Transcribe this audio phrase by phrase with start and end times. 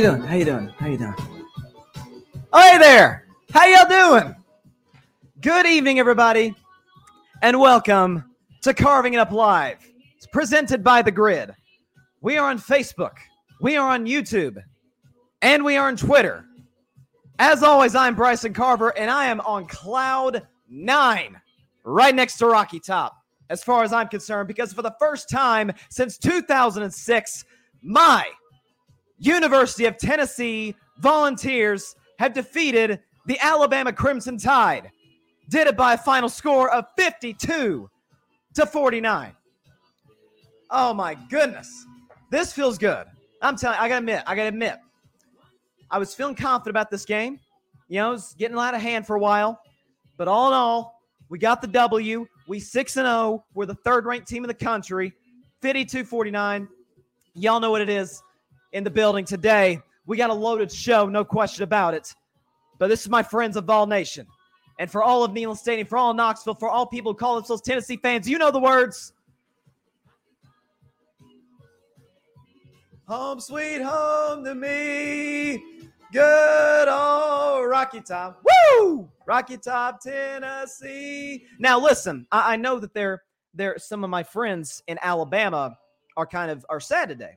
[0.00, 0.22] You doing?
[0.22, 0.68] How you doing?
[0.78, 1.14] How you doing?
[2.54, 3.26] Hey there!
[3.52, 4.34] How y'all doing?
[5.42, 6.54] Good evening, everybody,
[7.42, 8.24] and welcome
[8.62, 9.76] to Carving It Up Live.
[10.16, 11.54] It's presented by The GRYD.
[12.22, 13.18] We are on Facebook,
[13.60, 14.56] we are on YouTube,
[15.42, 16.46] and we are on Twitter.
[17.38, 21.38] As always, I'm Bryson Carver, and I am on cloud nine,
[21.84, 23.18] right next to Rocky Top,
[23.50, 27.44] as far as I'm concerned, because for the first time since 2006,
[27.82, 28.26] my
[29.20, 34.90] University of Tennessee Volunteers have defeated the Alabama Crimson Tide.
[35.48, 37.88] Did it by a final score of 52
[38.54, 39.36] to 49.
[40.70, 41.86] Oh my goodness.
[42.30, 43.06] This feels good.
[43.42, 44.78] I'm telling you, I gotta admit, I gotta admit.
[45.90, 47.40] I was feeling confident about this game.
[47.88, 49.60] You know, was getting out of hand for a while.
[50.16, 52.26] But all in all, we got the W.
[52.46, 53.44] We 6 and 0.
[53.54, 55.12] We're the third ranked team in the country.
[55.62, 56.68] 52 49.
[57.34, 58.22] Y'all know what it is
[58.72, 59.80] in the building today.
[60.06, 62.14] We got a loaded show, no question about it.
[62.78, 64.26] But this is my friends of Vol Nation.
[64.78, 67.60] And for all of Neyland Stadium, for all Knoxville, for all people who call themselves
[67.62, 69.12] Tennessee fans, you know the words.
[73.06, 75.62] Home sweet home to me.
[76.12, 78.42] Good old Rocky Top.
[78.42, 79.08] Woo!
[79.26, 81.44] Rocky Top, Tennessee.
[81.58, 85.76] Now listen, I, I know that there, there some of my friends in Alabama
[86.16, 87.36] are kind of are sad today.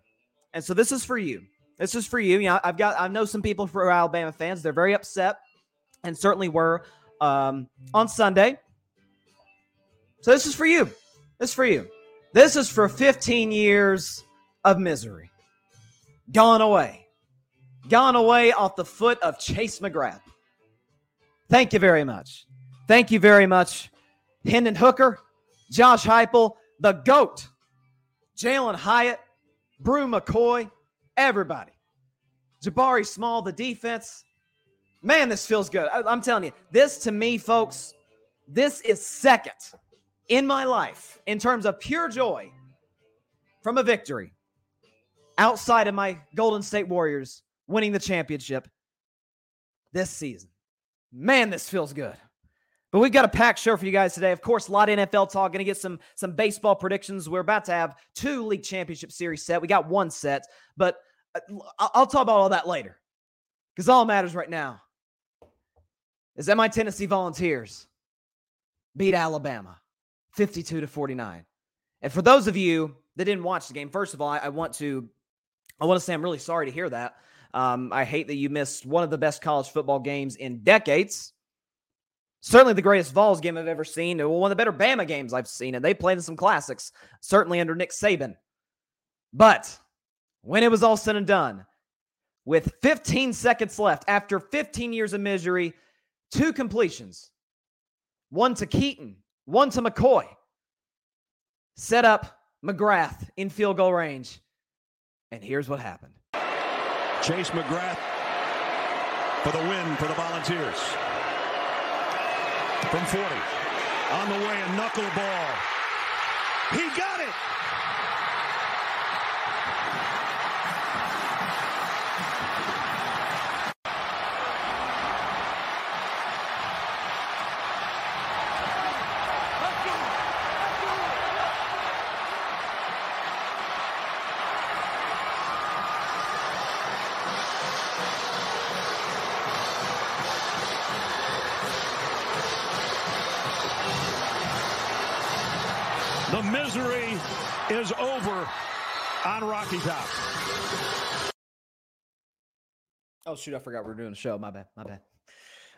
[0.54, 1.44] And so this is for you.
[1.78, 2.38] This is for you.
[2.40, 4.62] You know, I've got I know some people for Alabama fans.
[4.62, 5.38] They're very upset,
[6.04, 6.86] and certainly were
[7.20, 8.60] um, on Sunday.
[10.22, 10.86] So this is for you.
[11.40, 11.88] This is for you.
[12.34, 14.24] This is for 15 years
[14.64, 15.30] of misery.
[16.32, 17.08] Gone away.
[17.90, 20.22] Gone away off the foot of Chase McGrath.
[21.50, 22.46] Thank you very much.
[22.88, 23.92] Thank you very much.
[24.46, 25.20] Hendon Hooker,
[25.72, 27.48] Josh Heupel, the GOAT,
[28.38, 29.20] Jalin Hyatt,
[29.80, 30.70] Bru McCoy,
[31.18, 31.72] everybody.
[32.64, 34.24] Jabari Small, the defense.
[35.02, 35.88] Man, this feels good.
[35.92, 37.94] I, I'm telling you, this to me, folks,
[38.48, 39.54] this is second
[40.30, 42.52] in my life in terms of pure joy
[43.62, 44.34] from a victory
[45.38, 48.68] outside of my Golden State Warriors winning the championship
[49.92, 50.50] this season.
[51.12, 52.16] Man, this feels good.
[52.94, 54.32] But we've got a packed show for you guys today.
[54.32, 55.52] Of course, a lot of NFL talk.
[55.52, 57.28] Going to get some some baseball predictions.
[57.28, 59.64] We're about to have two league championship series set.
[59.64, 60.46] We got one set,
[60.78, 60.98] but
[61.34, 61.40] uh,
[61.80, 63.00] I'll talk about all that later.
[63.76, 64.80] Because all matters right now
[66.36, 67.88] is that my Tennessee Volunteers
[68.96, 69.80] beat Alabama
[70.36, 71.46] 52 to 49.
[72.04, 74.50] And for those of you that didn't watch the game, first of all, I, I
[74.50, 75.10] want to
[75.82, 77.16] I want to say I'm really sorry to hear that.
[77.56, 81.34] Um, I hate that you missed one of the best college football games in decades
[82.44, 84.18] certainly the greatest Vols game I've ever seen.
[84.18, 86.92] One of the better Bama games I've seen, and they played in some classics,
[87.22, 88.36] certainly under Nick Saban.
[89.32, 89.76] But
[90.42, 91.66] when it was all said and done,
[92.46, 95.74] with 15 seconds left, after 15 years of misery,
[96.32, 97.32] two completions,
[98.30, 100.26] one to Keaton, one to McCoy,
[101.78, 104.42] set up McGrath in field goal range.
[105.32, 106.14] And here's what happened
[107.24, 107.98] Chase McGrath
[109.44, 110.78] for the win for the Volunteers
[112.90, 113.24] from 40.
[114.12, 115.50] On the way, a knuckleball.
[116.72, 117.34] He got it.
[149.26, 150.08] On Rocky Top.
[153.26, 154.38] Oh shoot, I forgot we are doing the show.
[154.38, 154.68] My bad.
[154.76, 155.00] My bad.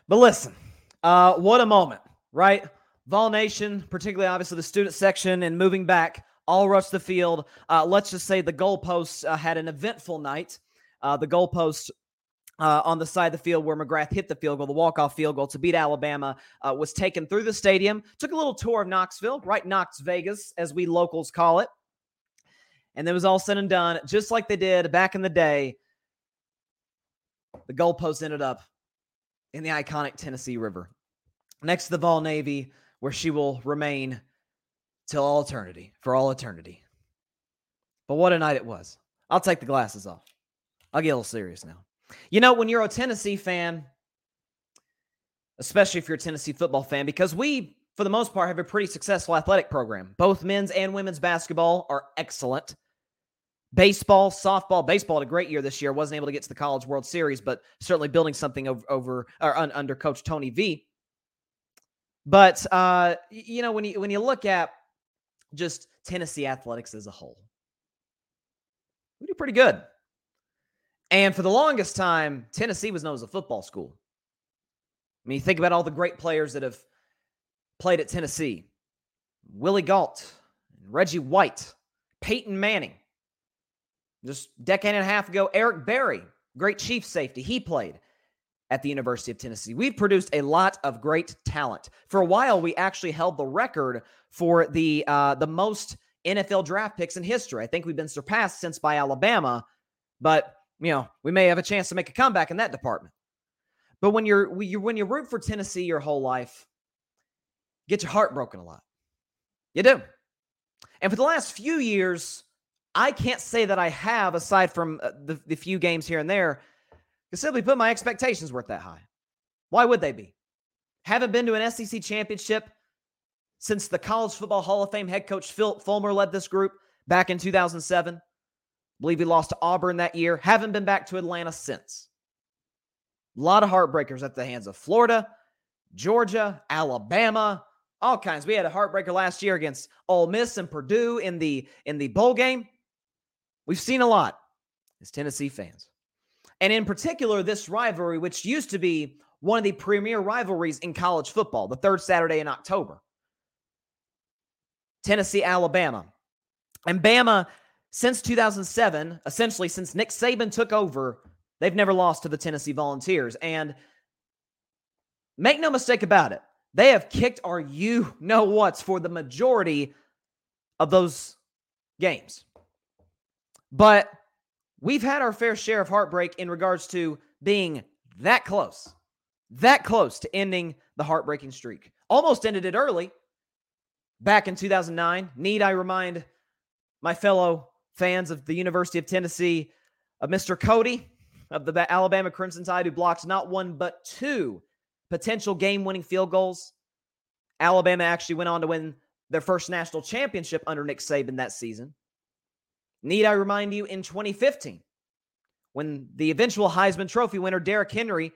[0.07, 0.55] But listen,
[1.03, 2.01] uh, what a moment,
[2.31, 2.65] right?
[3.07, 7.45] Vol Nation, particularly obviously the student section, and moving back, all rush the field.
[7.69, 10.57] Uh, let's just say the goalposts uh, had an eventful night.
[11.03, 11.91] Uh, the goalpost
[12.57, 15.15] uh, on the side of the field where McGrath hit the field goal, the walk-off
[15.15, 18.01] field goal to beat Alabama, uh, was taken through the stadium.
[18.17, 19.65] Took a little tour of Knoxville, right?
[19.65, 21.69] Knox Vegas, as we locals call it.
[22.95, 25.75] And it was all said and done, just like they did back in the day.
[27.67, 28.61] The goalpost ended up
[29.53, 30.89] in the iconic Tennessee River,
[31.61, 34.19] next to the Vol Navy, where she will remain
[35.07, 36.83] till all eternity, for all eternity.
[38.07, 38.97] But what a night it was.
[39.29, 40.23] I'll take the glasses off.
[40.93, 41.83] I'll get a little serious now.
[42.29, 43.83] You know, when you're a Tennessee fan,
[45.59, 48.63] especially if you're a Tennessee football fan, because we, for the most part, have a
[48.63, 50.13] pretty successful athletic program.
[50.17, 52.75] Both men's and women's basketball are excellent.
[53.75, 55.93] Baseball, softball, baseball had a great year this year.
[55.93, 59.27] Wasn't able to get to the College World Series, but certainly building something over, over
[59.41, 60.85] or un, under Coach Tony V.
[62.25, 64.71] But uh, you know, when you when you look at
[65.53, 67.37] just Tennessee athletics as a whole,
[69.19, 69.81] we do pretty good.
[71.11, 73.95] And for the longest time, Tennessee was known as a football school.
[75.25, 76.77] I mean, think about all the great players that have
[77.79, 78.69] played at Tennessee
[79.53, 80.31] Willie Gault,
[80.89, 81.73] Reggie White,
[82.21, 82.93] Peyton Manning.
[84.25, 86.23] Just decade and a half ago, Eric Berry,
[86.57, 87.99] great chief safety, he played
[88.71, 89.73] at the University of Tennessee.
[89.73, 91.89] We've produced a lot of great talent.
[92.07, 94.01] For a while, we actually held the record
[94.31, 97.63] for the uh, the most NFL draft picks in history.
[97.63, 99.63] I think we've been surpassed since by Alabama,
[100.19, 103.13] but you know, we may have a chance to make a comeback in that department.
[104.01, 106.65] But when you're when you root for Tennessee your whole life,
[107.87, 108.81] get your heart broken a lot.
[109.73, 110.01] You do.
[111.01, 112.43] And for the last few years,
[112.95, 116.29] I can't say that I have, aside from uh, the, the few games here and
[116.29, 116.61] there,
[117.31, 119.01] to simply put my expectations weren't that high.
[119.69, 120.33] Why would they be?
[121.03, 122.69] Haven't been to an SEC championship
[123.59, 126.71] since the College Football Hall of Fame head coach Phil Fulmer led this group
[127.07, 128.21] back in 2007
[129.01, 130.37] believe he lost to Auburn that year.
[130.37, 132.09] Haven't been back to Atlanta since.
[133.37, 135.27] A lot of heartbreakers at the hands of Florida,
[135.93, 137.63] Georgia, Alabama,
[138.01, 138.45] all kinds.
[138.45, 142.07] We had a heartbreaker last year against Ole Miss and Purdue in the in the
[142.07, 142.67] bowl game.
[143.65, 144.39] We've seen a lot
[145.01, 145.89] as Tennessee fans.
[146.61, 150.93] And in particular, this rivalry, which used to be one of the premier rivalries in
[150.93, 153.01] college football, the third Saturday in October.
[155.03, 156.05] Tennessee, Alabama.
[156.87, 157.47] And Bama
[157.91, 161.19] since 2007, essentially since Nick Saban took over,
[161.59, 163.35] they've never lost to the Tennessee Volunteers.
[163.35, 163.75] And
[165.37, 166.41] make no mistake about it,
[166.73, 169.93] they have kicked our you know what's for the majority
[170.79, 171.37] of those
[171.99, 172.44] games.
[173.75, 174.09] But
[174.79, 177.83] we've had our fair share of heartbreak in regards to being
[178.19, 178.93] that close,
[179.49, 181.91] that close to ending the heartbreaking streak.
[182.09, 183.11] Almost ended it early
[184.21, 185.29] back in 2009.
[185.35, 186.23] Need I remind
[187.01, 189.71] my fellow fans of the University of Tennessee,
[190.21, 191.09] of Mount Cody
[191.51, 194.61] of the Alabama Crimson Tide, who blocked not one but two
[195.09, 196.71] potential game winning field goals.
[197.59, 198.95] Alabama actually went on to win
[199.29, 201.93] their first national championship under Nick Saban that season.
[203.05, 204.81] Need I remind you, in 2015,
[205.73, 208.31] when the eventual Heisman Trophy winner Derrick Henry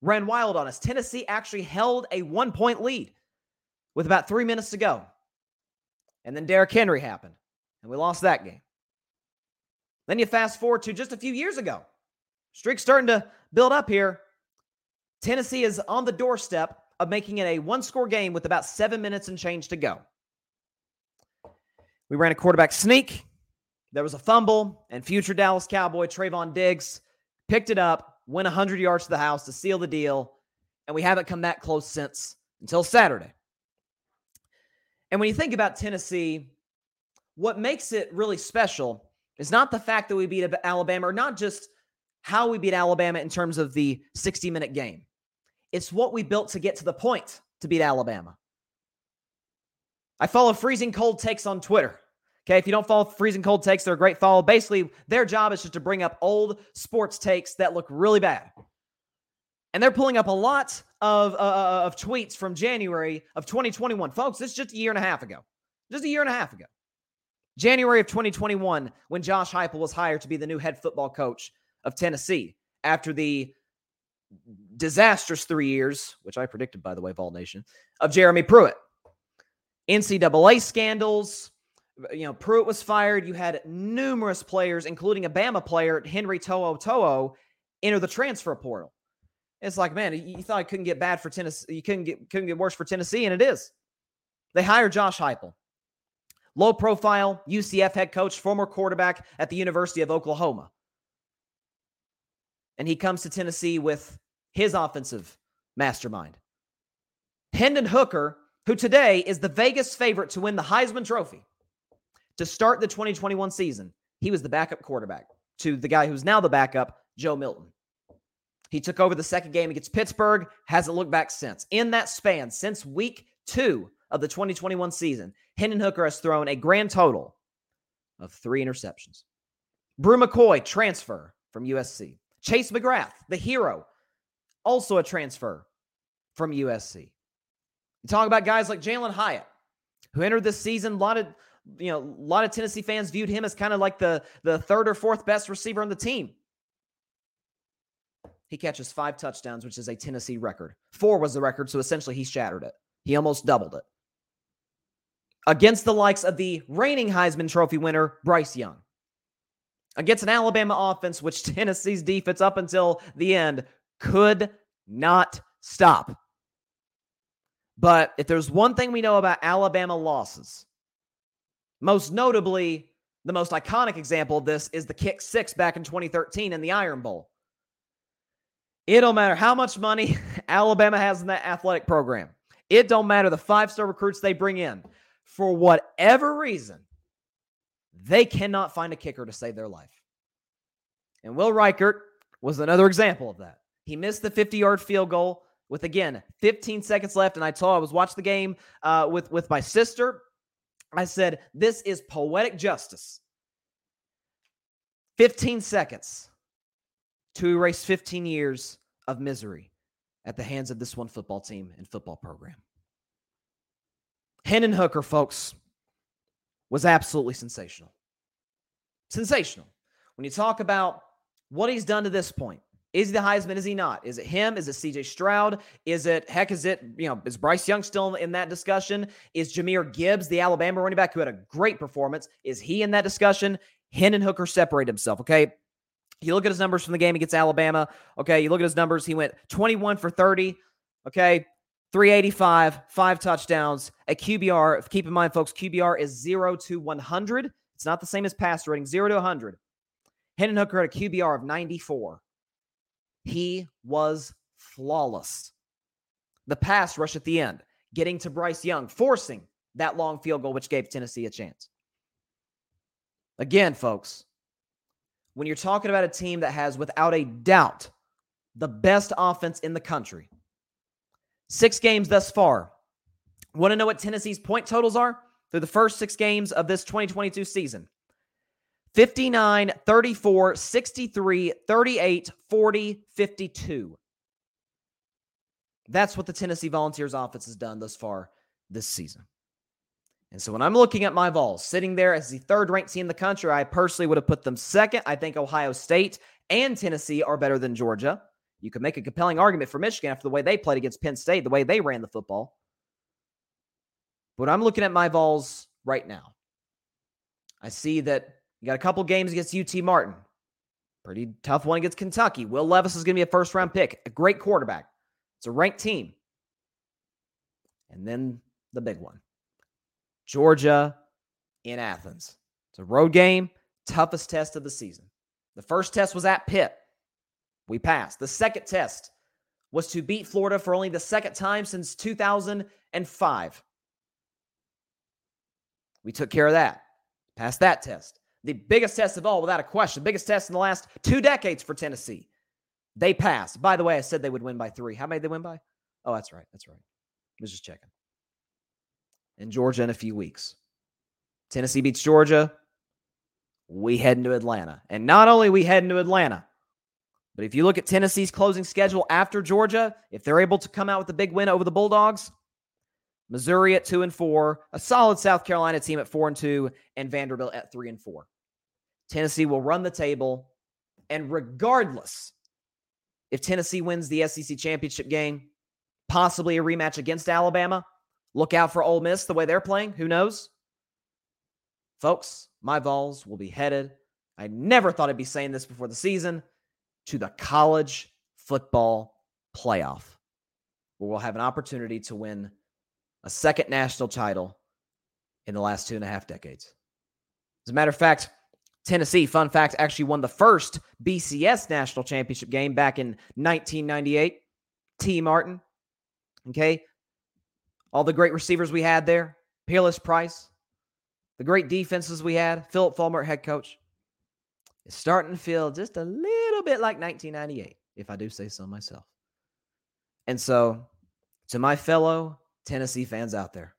[0.00, 3.12] ran wild on us, Tennessee actually held a one point lead
[3.94, 5.04] with about three minutes to go.
[6.24, 7.34] And then Derrick Henry happened,
[7.82, 8.62] and we lost that game.
[10.08, 11.82] Then you fast forward to just a few years ago.
[12.54, 14.20] Streak's starting to build up here.
[15.20, 19.02] Tennessee is on the doorstep of making it a one score game with about seven
[19.02, 20.00] minutes and change to go.
[22.08, 23.26] We ran a quarterback sneak.
[23.94, 27.00] There was a fumble, and future Dallas Cowboy Trevon Diggs
[27.48, 30.32] picked it up, went 100 yards to the house to seal the deal,
[30.88, 33.32] and we haven't come that close since until Saturday.
[35.12, 36.50] And when you think about Tennessee,
[37.36, 39.04] what makes it really special
[39.38, 41.68] is not the fact that we beat Alabama, or not just
[42.22, 45.02] how we beat Alabama in terms of the 60 minute game.
[45.70, 48.36] It's what we built to get to the point to beat Alabama.
[50.18, 52.00] I follow freezing cold takes on Twitter.
[52.46, 54.42] Okay, if you don't follow freezing cold takes, they're a great follow.
[54.42, 58.50] Basically, their job is just to bring up old sports takes that look really bad.
[59.72, 64.10] And they're pulling up a lot of, uh, uh of tweets from January of 2021.
[64.10, 65.38] Folks, this is just a year and a half ago.
[65.90, 66.66] Just a year and a half ago.
[67.56, 71.52] January of 2021, when Josh Heupel was hired to be the new head football coach
[71.84, 73.52] of Tennessee after the
[74.76, 77.64] disastrous three years, which I predicted, by the way, Vol Nation,
[78.00, 78.74] of Jeremy Pruitt.
[79.88, 81.50] NCAA scandals.
[82.12, 83.26] You know, Pruitt was fired.
[83.26, 87.36] You had numerous players, including a Bama player, Henry To'o To'o,
[87.82, 88.92] enter the transfer portal.
[89.62, 91.74] It's like, man, you thought it couldn't get bad for Tennessee.
[91.74, 93.70] You couldn't get couldn't get worse for Tennessee, and it is.
[94.54, 95.54] They hire Josh Heupel,
[96.54, 100.70] low profile UCF head coach, former quarterback at the University of Oklahoma,
[102.76, 104.18] and he comes to Tennessee with
[104.52, 105.36] his offensive
[105.76, 106.36] mastermind,
[107.52, 108.36] Hendon Hooker,
[108.66, 111.42] who today is the Vegas favorite to win the Heisman Trophy
[112.38, 113.92] to start the 2021 season.
[114.20, 115.26] He was the backup quarterback
[115.58, 117.66] to the guy who's now the backup, Joe Milton.
[118.70, 121.66] He took over the second game against Pittsburgh, hasn't looked back since.
[121.70, 126.56] In that span, since week two of the 2021 season, Hendon Hooker has thrown a
[126.56, 127.36] grand total
[128.18, 129.22] of three interceptions.
[129.98, 132.16] Bru McCoy, transfer from USC.
[132.40, 133.86] Chase McGrath, the hero,
[134.64, 135.66] also a transfer
[136.36, 137.10] from USC.
[138.02, 139.46] You talk about guys like Jalin Hyatt,
[140.12, 140.94] who entered this season.
[140.94, 141.26] A lot of
[141.78, 144.58] you know, a lot of Tennessee fans viewed him as kind of like the the
[144.58, 146.30] third or fourth best receiver on the team.
[148.48, 150.74] He catches five touchdowns, which is a Tennessee record.
[150.92, 152.72] Four was the record, so essentially he shattered it.
[153.04, 153.82] He almost doubled it.
[155.46, 158.76] Against the likes of the reigning Heisman Trophy winner, Bryce Young.
[159.96, 163.64] Against an Alabama offense, which Tennessee's defense up until the end
[164.00, 164.50] could
[164.86, 166.16] not stop.
[167.76, 170.64] But if there's one thing we know about Alabama losses,
[171.84, 172.88] most notably,
[173.26, 176.72] the most iconic example of this is the kick six back in 2013 in the
[176.72, 177.28] Iron Bowl.
[178.86, 180.16] It don't matter how much money
[180.48, 182.30] Alabama has in that athletic program.
[182.70, 184.82] It don't matter the five-star recruits they bring in.
[185.24, 186.80] For whatever reason,
[188.02, 189.90] they cannot find a kicker to save their life.
[191.22, 192.00] And Will Reichard
[192.40, 193.58] was another example of that.
[193.84, 197.78] He missed the 50-yard field goal with again 15 seconds left, and I told I
[197.78, 200.22] was watching the game uh, with with my sister.
[200.98, 203.20] I said, "This is poetic justice."
[205.16, 206.28] 15 seconds
[207.36, 209.70] to erase 15 years of misery
[210.24, 212.56] at the hands of this one football team and football program.
[214.44, 215.54] Hendon Hooker, folks,
[216.70, 217.94] was absolutely sensational.
[219.08, 219.66] Sensational.
[220.16, 221.02] When you talk about
[221.50, 222.60] what he's done to this point,
[222.94, 223.56] is he the Heisman?
[223.56, 224.06] Is he not?
[224.06, 224.56] Is it him?
[224.56, 225.60] Is it CJ Stroud?
[225.84, 229.08] Is it, heck, is it, you know, is Bryce Young still in that discussion?
[229.34, 232.90] Is Jahmyr Gibbs, the Alabama running back who had a great performance, is he in
[232.92, 233.58] that discussion?
[233.92, 235.52] Hendon Hooker separated himself, okay?
[236.20, 237.88] You look at his numbers from the game against Alabama.
[238.18, 238.40] Okay.
[238.40, 239.04] You look at his numbers.
[239.04, 240.56] He went 21 for 30.
[241.06, 241.44] Okay.
[241.92, 244.88] 385, five touchdowns, a QBR.
[244.90, 247.52] Keep in mind, folks, QBR is 0 to 100.
[247.76, 249.56] It's not the same as pass rating, 0 to 100.
[250.36, 252.20] Hendon Hooker had a QBR of 94.
[253.24, 255.52] He was flawless.
[256.46, 257.62] The pass rush at the end,
[257.94, 259.42] getting to Bryce Young, forcing
[259.76, 261.68] that long field goal, which gave Tennessee a chance.
[263.38, 264.24] Again, folks,
[265.34, 267.90] when you're talking about a team that has, without a doubt,
[268.56, 270.28] the best offense in the country.
[271.48, 272.70] Six games thus far.
[273.54, 275.18] Want to know what Tennessee's point totals are
[275.50, 277.88] through the first six games of this 2022 season?
[278.94, 283.98] 59, 34, 63, 38, 40, 52.
[285.88, 288.30] That's what the Tennessee Volunteers offense has done thus far
[288.70, 289.26] this season.
[290.32, 293.02] And so when I'm looking at my Vols sitting there as the third ranked team
[293.02, 295.02] in the country, I personally would have put them second.
[295.06, 296.18] I think Ohio State
[296.50, 298.22] and Tennessee are better than Georgia.
[298.60, 301.16] You could make a compelling argument for Michigan after the way they played against Penn
[301.16, 302.56] State, the way they ran the football.
[304.38, 306.34] But I'm looking at my Vols right now.
[307.62, 308.33] I see that
[308.64, 310.14] you got a couple games against UT Martin.
[311.04, 312.46] Pretty tough one against Kentucky.
[312.46, 314.86] Will Levis is going to be a first round pick, a great quarterback.
[315.38, 316.14] It's a ranked team.
[317.90, 318.40] And then
[318.72, 319.20] the big one
[320.24, 320.96] Georgia
[321.64, 322.38] in Athens.
[322.70, 323.50] It's a road game,
[323.86, 325.04] toughest test of the season.
[325.56, 326.74] The first test was at Pitt.
[327.68, 328.18] We passed.
[328.18, 329.10] The second test
[329.72, 333.62] was to beat Florida for only the second time since 2005.
[336.02, 336.80] We took care of that.
[337.36, 338.20] Passed that test.
[338.44, 341.20] The biggest test of all, without a question, the biggest test in the last two
[341.20, 342.28] decades for Tennessee.
[342.94, 343.60] They passed.
[343.60, 344.94] By the way, I said they would win by three.
[344.94, 345.58] How many they win by?
[346.04, 346.44] Oh, that's right.
[346.52, 346.76] That's right.
[346.76, 347.88] I was just checking.
[349.38, 350.54] and Georgia in a few weeks.
[351.50, 352.52] Tennessee beats Georgia.
[353.68, 354.82] We head into Atlanta.
[354.90, 356.44] And not only we head into Atlanta,
[357.34, 360.88] but if you look at Tennessee's closing schedule after Georgia, if they're able to come
[360.88, 362.30] out with a big win over the Bulldogs,
[363.30, 367.10] Missouri at 2 and 4, a solid South Carolina team at 4 and 2 and
[367.10, 368.26] Vanderbilt at 3 and 4.
[369.14, 370.50] Tennessee will run the table
[371.08, 372.32] and regardless
[373.30, 375.50] if Tennessee wins the SEC championship game,
[376.08, 377.84] possibly a rematch against Alabama,
[378.34, 380.50] look out for Ole Miss the way they're playing, who knows?
[382.00, 383.92] Folks, my Vols will be headed.
[384.36, 386.42] I never thought I'd be saying this before the season
[387.06, 389.14] to the college football
[389.56, 390.02] playoff,
[390.98, 392.50] where we'll have an opportunity to win
[393.22, 394.58] a second national title
[395.46, 396.74] in the last two and a half decades.
[397.64, 398.30] As a matter of fact,
[398.84, 404.40] Tennessee, fun fact, actually won the first BCS national championship game back in 1998.
[404.98, 405.60] Tee Martin,
[406.48, 406.84] Okay.
[407.92, 409.36] All the great receivers we had there,
[409.66, 410.48] Peerless Price,
[411.38, 413.78] the great defenses we had, Philip Fulmer, head coach.
[414.84, 418.66] It's starting to feel just a little bit like 1998, if I do say so
[418.66, 419.04] myself.
[420.26, 420.86] And so,
[421.48, 423.74] to my fellow Tennessee fans out there,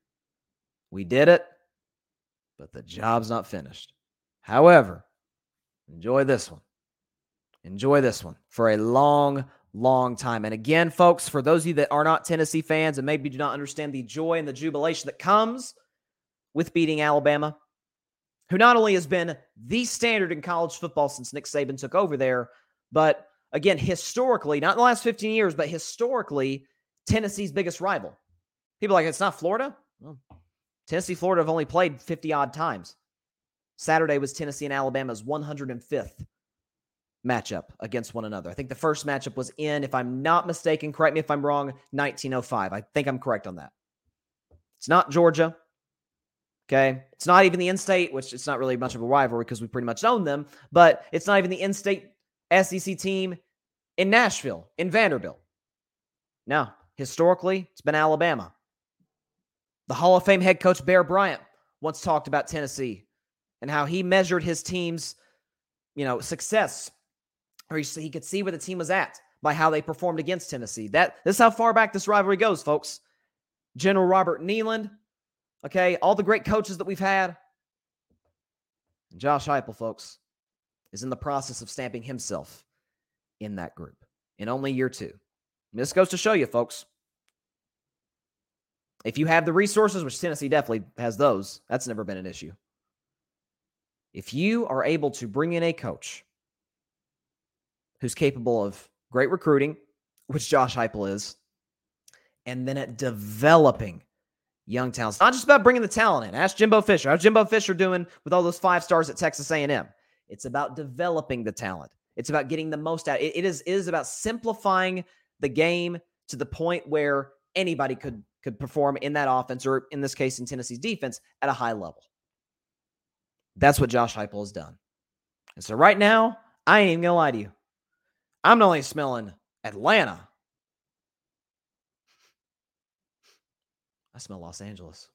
[0.91, 1.45] we did it,
[2.57, 3.93] but the job's not finished.
[4.45, 5.03] However,
[5.91, 6.61] enjoy this one.
[7.63, 10.45] Enjoy this one for a long, long time.
[10.45, 13.39] And again, folks, for those of you that are not Tennessee fans and maybe do
[13.39, 15.73] not understand the joy and the jubilation that comes
[16.53, 17.57] with beating Alabama,
[18.51, 19.35] who not only has been
[19.65, 22.49] the standard in college football since Nick Saban took over there,
[22.91, 26.67] but again, historically, not in the last 15 years, but historically,
[27.07, 28.15] Tennessee's biggest rival.
[28.79, 29.75] People like, it's not Florida.
[29.99, 30.19] Well,
[30.87, 32.95] Tennessee, Florida have only played 50 odd times.
[33.77, 36.25] Saturday was Tennessee and Alabama's 105th
[37.25, 38.49] matchup against one another.
[38.49, 41.45] I think the first matchup was in, if I'm not mistaken, correct me if I'm
[41.45, 42.71] wrong, 1905.
[42.71, 43.71] I think I'm correct on that.
[44.77, 45.55] It's not Georgia.
[46.67, 47.03] Okay.
[47.13, 49.61] It's not even the in state, which it's not really much of a rivalry because
[49.61, 52.09] we pretty much own them, but it's not even the in state
[52.51, 53.35] SEC team
[53.97, 55.39] in Nashville, in Vanderbilt.
[56.47, 58.53] No, historically, it's been Alabama.
[59.87, 61.41] The Hall of Fame head coach Bear Bryant
[61.81, 63.04] once talked about Tennessee
[63.65, 65.15] and how he measured his team's,
[65.95, 66.91] you know, success,
[67.71, 70.87] or he, could see where the team was at by how they performed against Tennessee.
[70.89, 72.99] That this is how far back this rivalry goes, folks.
[73.75, 74.91] General Robert Neyland,
[75.65, 77.37] okay, all the great coaches that we've had.
[79.17, 80.19] Josh Heupel, folks,
[80.93, 82.63] is in the process of stamping himself
[83.39, 83.97] in that group
[84.37, 85.11] in only year two.
[85.71, 86.85] And this goes to show you, folks.
[89.03, 92.51] If you have the resources, which Tennessee definitely has those, that's never been an issue.
[94.15, 96.23] If you are able to bring in a coach
[97.99, 99.75] who's capable of great recruiting,
[100.27, 101.35] which Josh Heupel is,
[102.45, 104.01] and then at developing
[104.65, 105.19] young talents.
[105.19, 106.35] Not just about bringing the talent in.
[106.35, 107.09] Ask Jimbo Fisher.
[107.09, 109.87] How's Jimbo Fisher doing with all those five stars at Texas A&M?
[110.29, 111.91] It's about developing the talent.
[112.15, 113.19] It's about getting the most out.
[113.19, 115.03] It, it is it is about simplifying
[115.41, 115.99] the game
[116.29, 120.39] to the point where anybody could could perform in that offense, or in this case,
[120.39, 122.01] in Tennessee's defense, at a high level.
[123.55, 124.77] That's what Josh Heupel has done.
[125.55, 126.37] And so right now,
[126.67, 127.51] I ain't even gonna lie to you.
[128.43, 130.27] I'm not only smelling Atlanta.
[134.13, 135.09] I smell Los Angeles.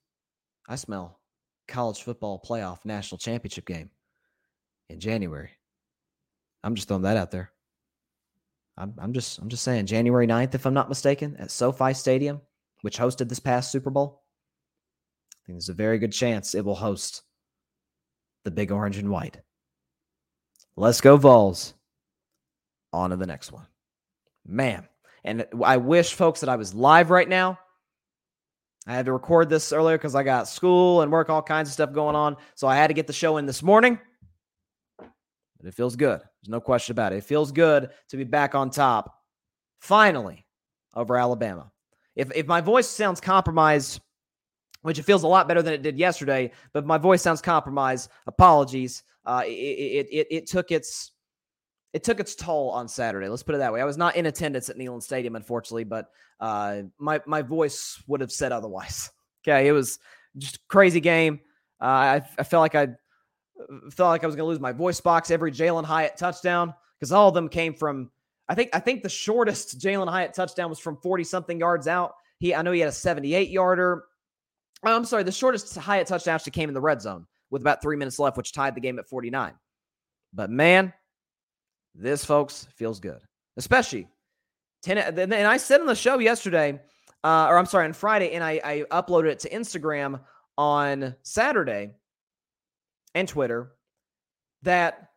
[0.68, 1.18] I smell
[1.68, 3.90] college football playoff national championship game
[4.88, 5.50] in January.
[6.62, 7.50] I'm just throwing that out there.
[8.76, 12.40] I'm, I'm just I'm just saying January 9th, if I'm not mistaken, at SoFi Stadium,
[12.83, 14.22] which hosted this past Super Bowl.
[15.33, 17.22] I think there's a very good chance it will host
[18.44, 19.40] the big orange and white.
[20.76, 21.74] Let's go, Vols.
[22.92, 23.66] On to the next one.
[24.46, 24.88] Man.
[25.24, 27.59] And I wish, folks, that I was live right now.
[28.87, 31.74] I had to record this earlier because I got school and work, all kinds of
[31.74, 32.37] stuff going on.
[32.55, 33.98] So I had to get the show in this morning.
[34.98, 36.20] But it feels good.
[36.20, 37.16] There's no question about it.
[37.16, 39.14] It feels good to be back on top,
[39.81, 40.46] finally,
[40.94, 41.70] over Alabama.
[42.16, 44.00] If, if my voice sounds compromised,
[44.83, 48.11] which it feels a lot better than it did yesterday, but my voice sounds compromised,
[48.27, 49.03] apologies.
[49.27, 51.12] Uh, it, it, it, it took its
[51.93, 53.29] it took its toll on Saturday.
[53.29, 53.81] Let's put it that way.
[53.81, 58.21] I was not in attendance at Neyland Stadium, unfortunately, but uh, my my voice would
[58.21, 59.11] have said otherwise.
[59.43, 59.99] Okay, it was
[60.37, 61.40] just crazy game.
[61.81, 62.88] Uh, I, I felt like I
[63.90, 67.11] felt like I was going to lose my voice box every Jalin Hyatt touchdown because
[67.11, 68.11] all of them came from.
[68.51, 72.12] I think I think the shortest Jalin Hyatt touchdown was from forty something yards out.
[72.38, 74.05] He I know he had a seventy eight yarder.
[74.83, 77.97] I'm sorry, the shortest Hyatt touchdown actually came in the red zone with about three
[77.97, 79.53] minutes left, which tied the game at forty nine.
[80.33, 80.93] But man,
[81.95, 83.21] this, folks, feels good,
[83.57, 84.09] especially
[84.83, 84.99] 10.
[84.99, 86.81] And I said on the show yesterday,
[87.25, 90.21] uh, or I'm sorry, on Friday, and I, I uploaded it to Instagram
[90.57, 91.95] on Saturday
[93.14, 93.73] and Twitter
[94.62, 95.11] that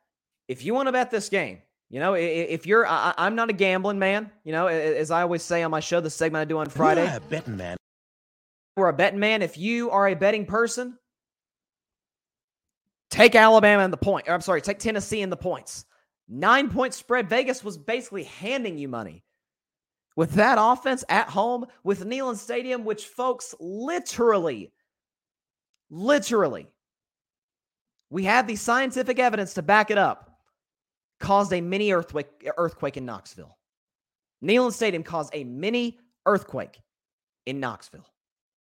[0.48, 3.54] if you want to bet this game, you know, if you're, I, am not a
[3.54, 4.32] gambling man.
[4.44, 7.04] You know, as I always say on my show, the segment I do on Friday.
[7.04, 7.78] Yeah, betting man.
[8.76, 9.42] We're a betting man.
[9.42, 10.98] If you are a betting person,
[13.10, 14.28] take Alabama in the point.
[14.28, 15.86] Or I'm sorry, take Tennessee in the points.
[16.28, 17.30] Nine point spread.
[17.30, 19.24] Vegas was basically handing you money
[20.16, 24.72] with that offense at home with Neyland Stadium, which folks literally,
[25.90, 26.68] literally,
[28.10, 30.40] we have the scientific evidence to back it up
[31.20, 33.58] caused a mini earthquake, earthquake in Knoxville.
[34.44, 36.80] Neyland Stadium caused a mini earthquake
[37.46, 38.06] in Knoxville.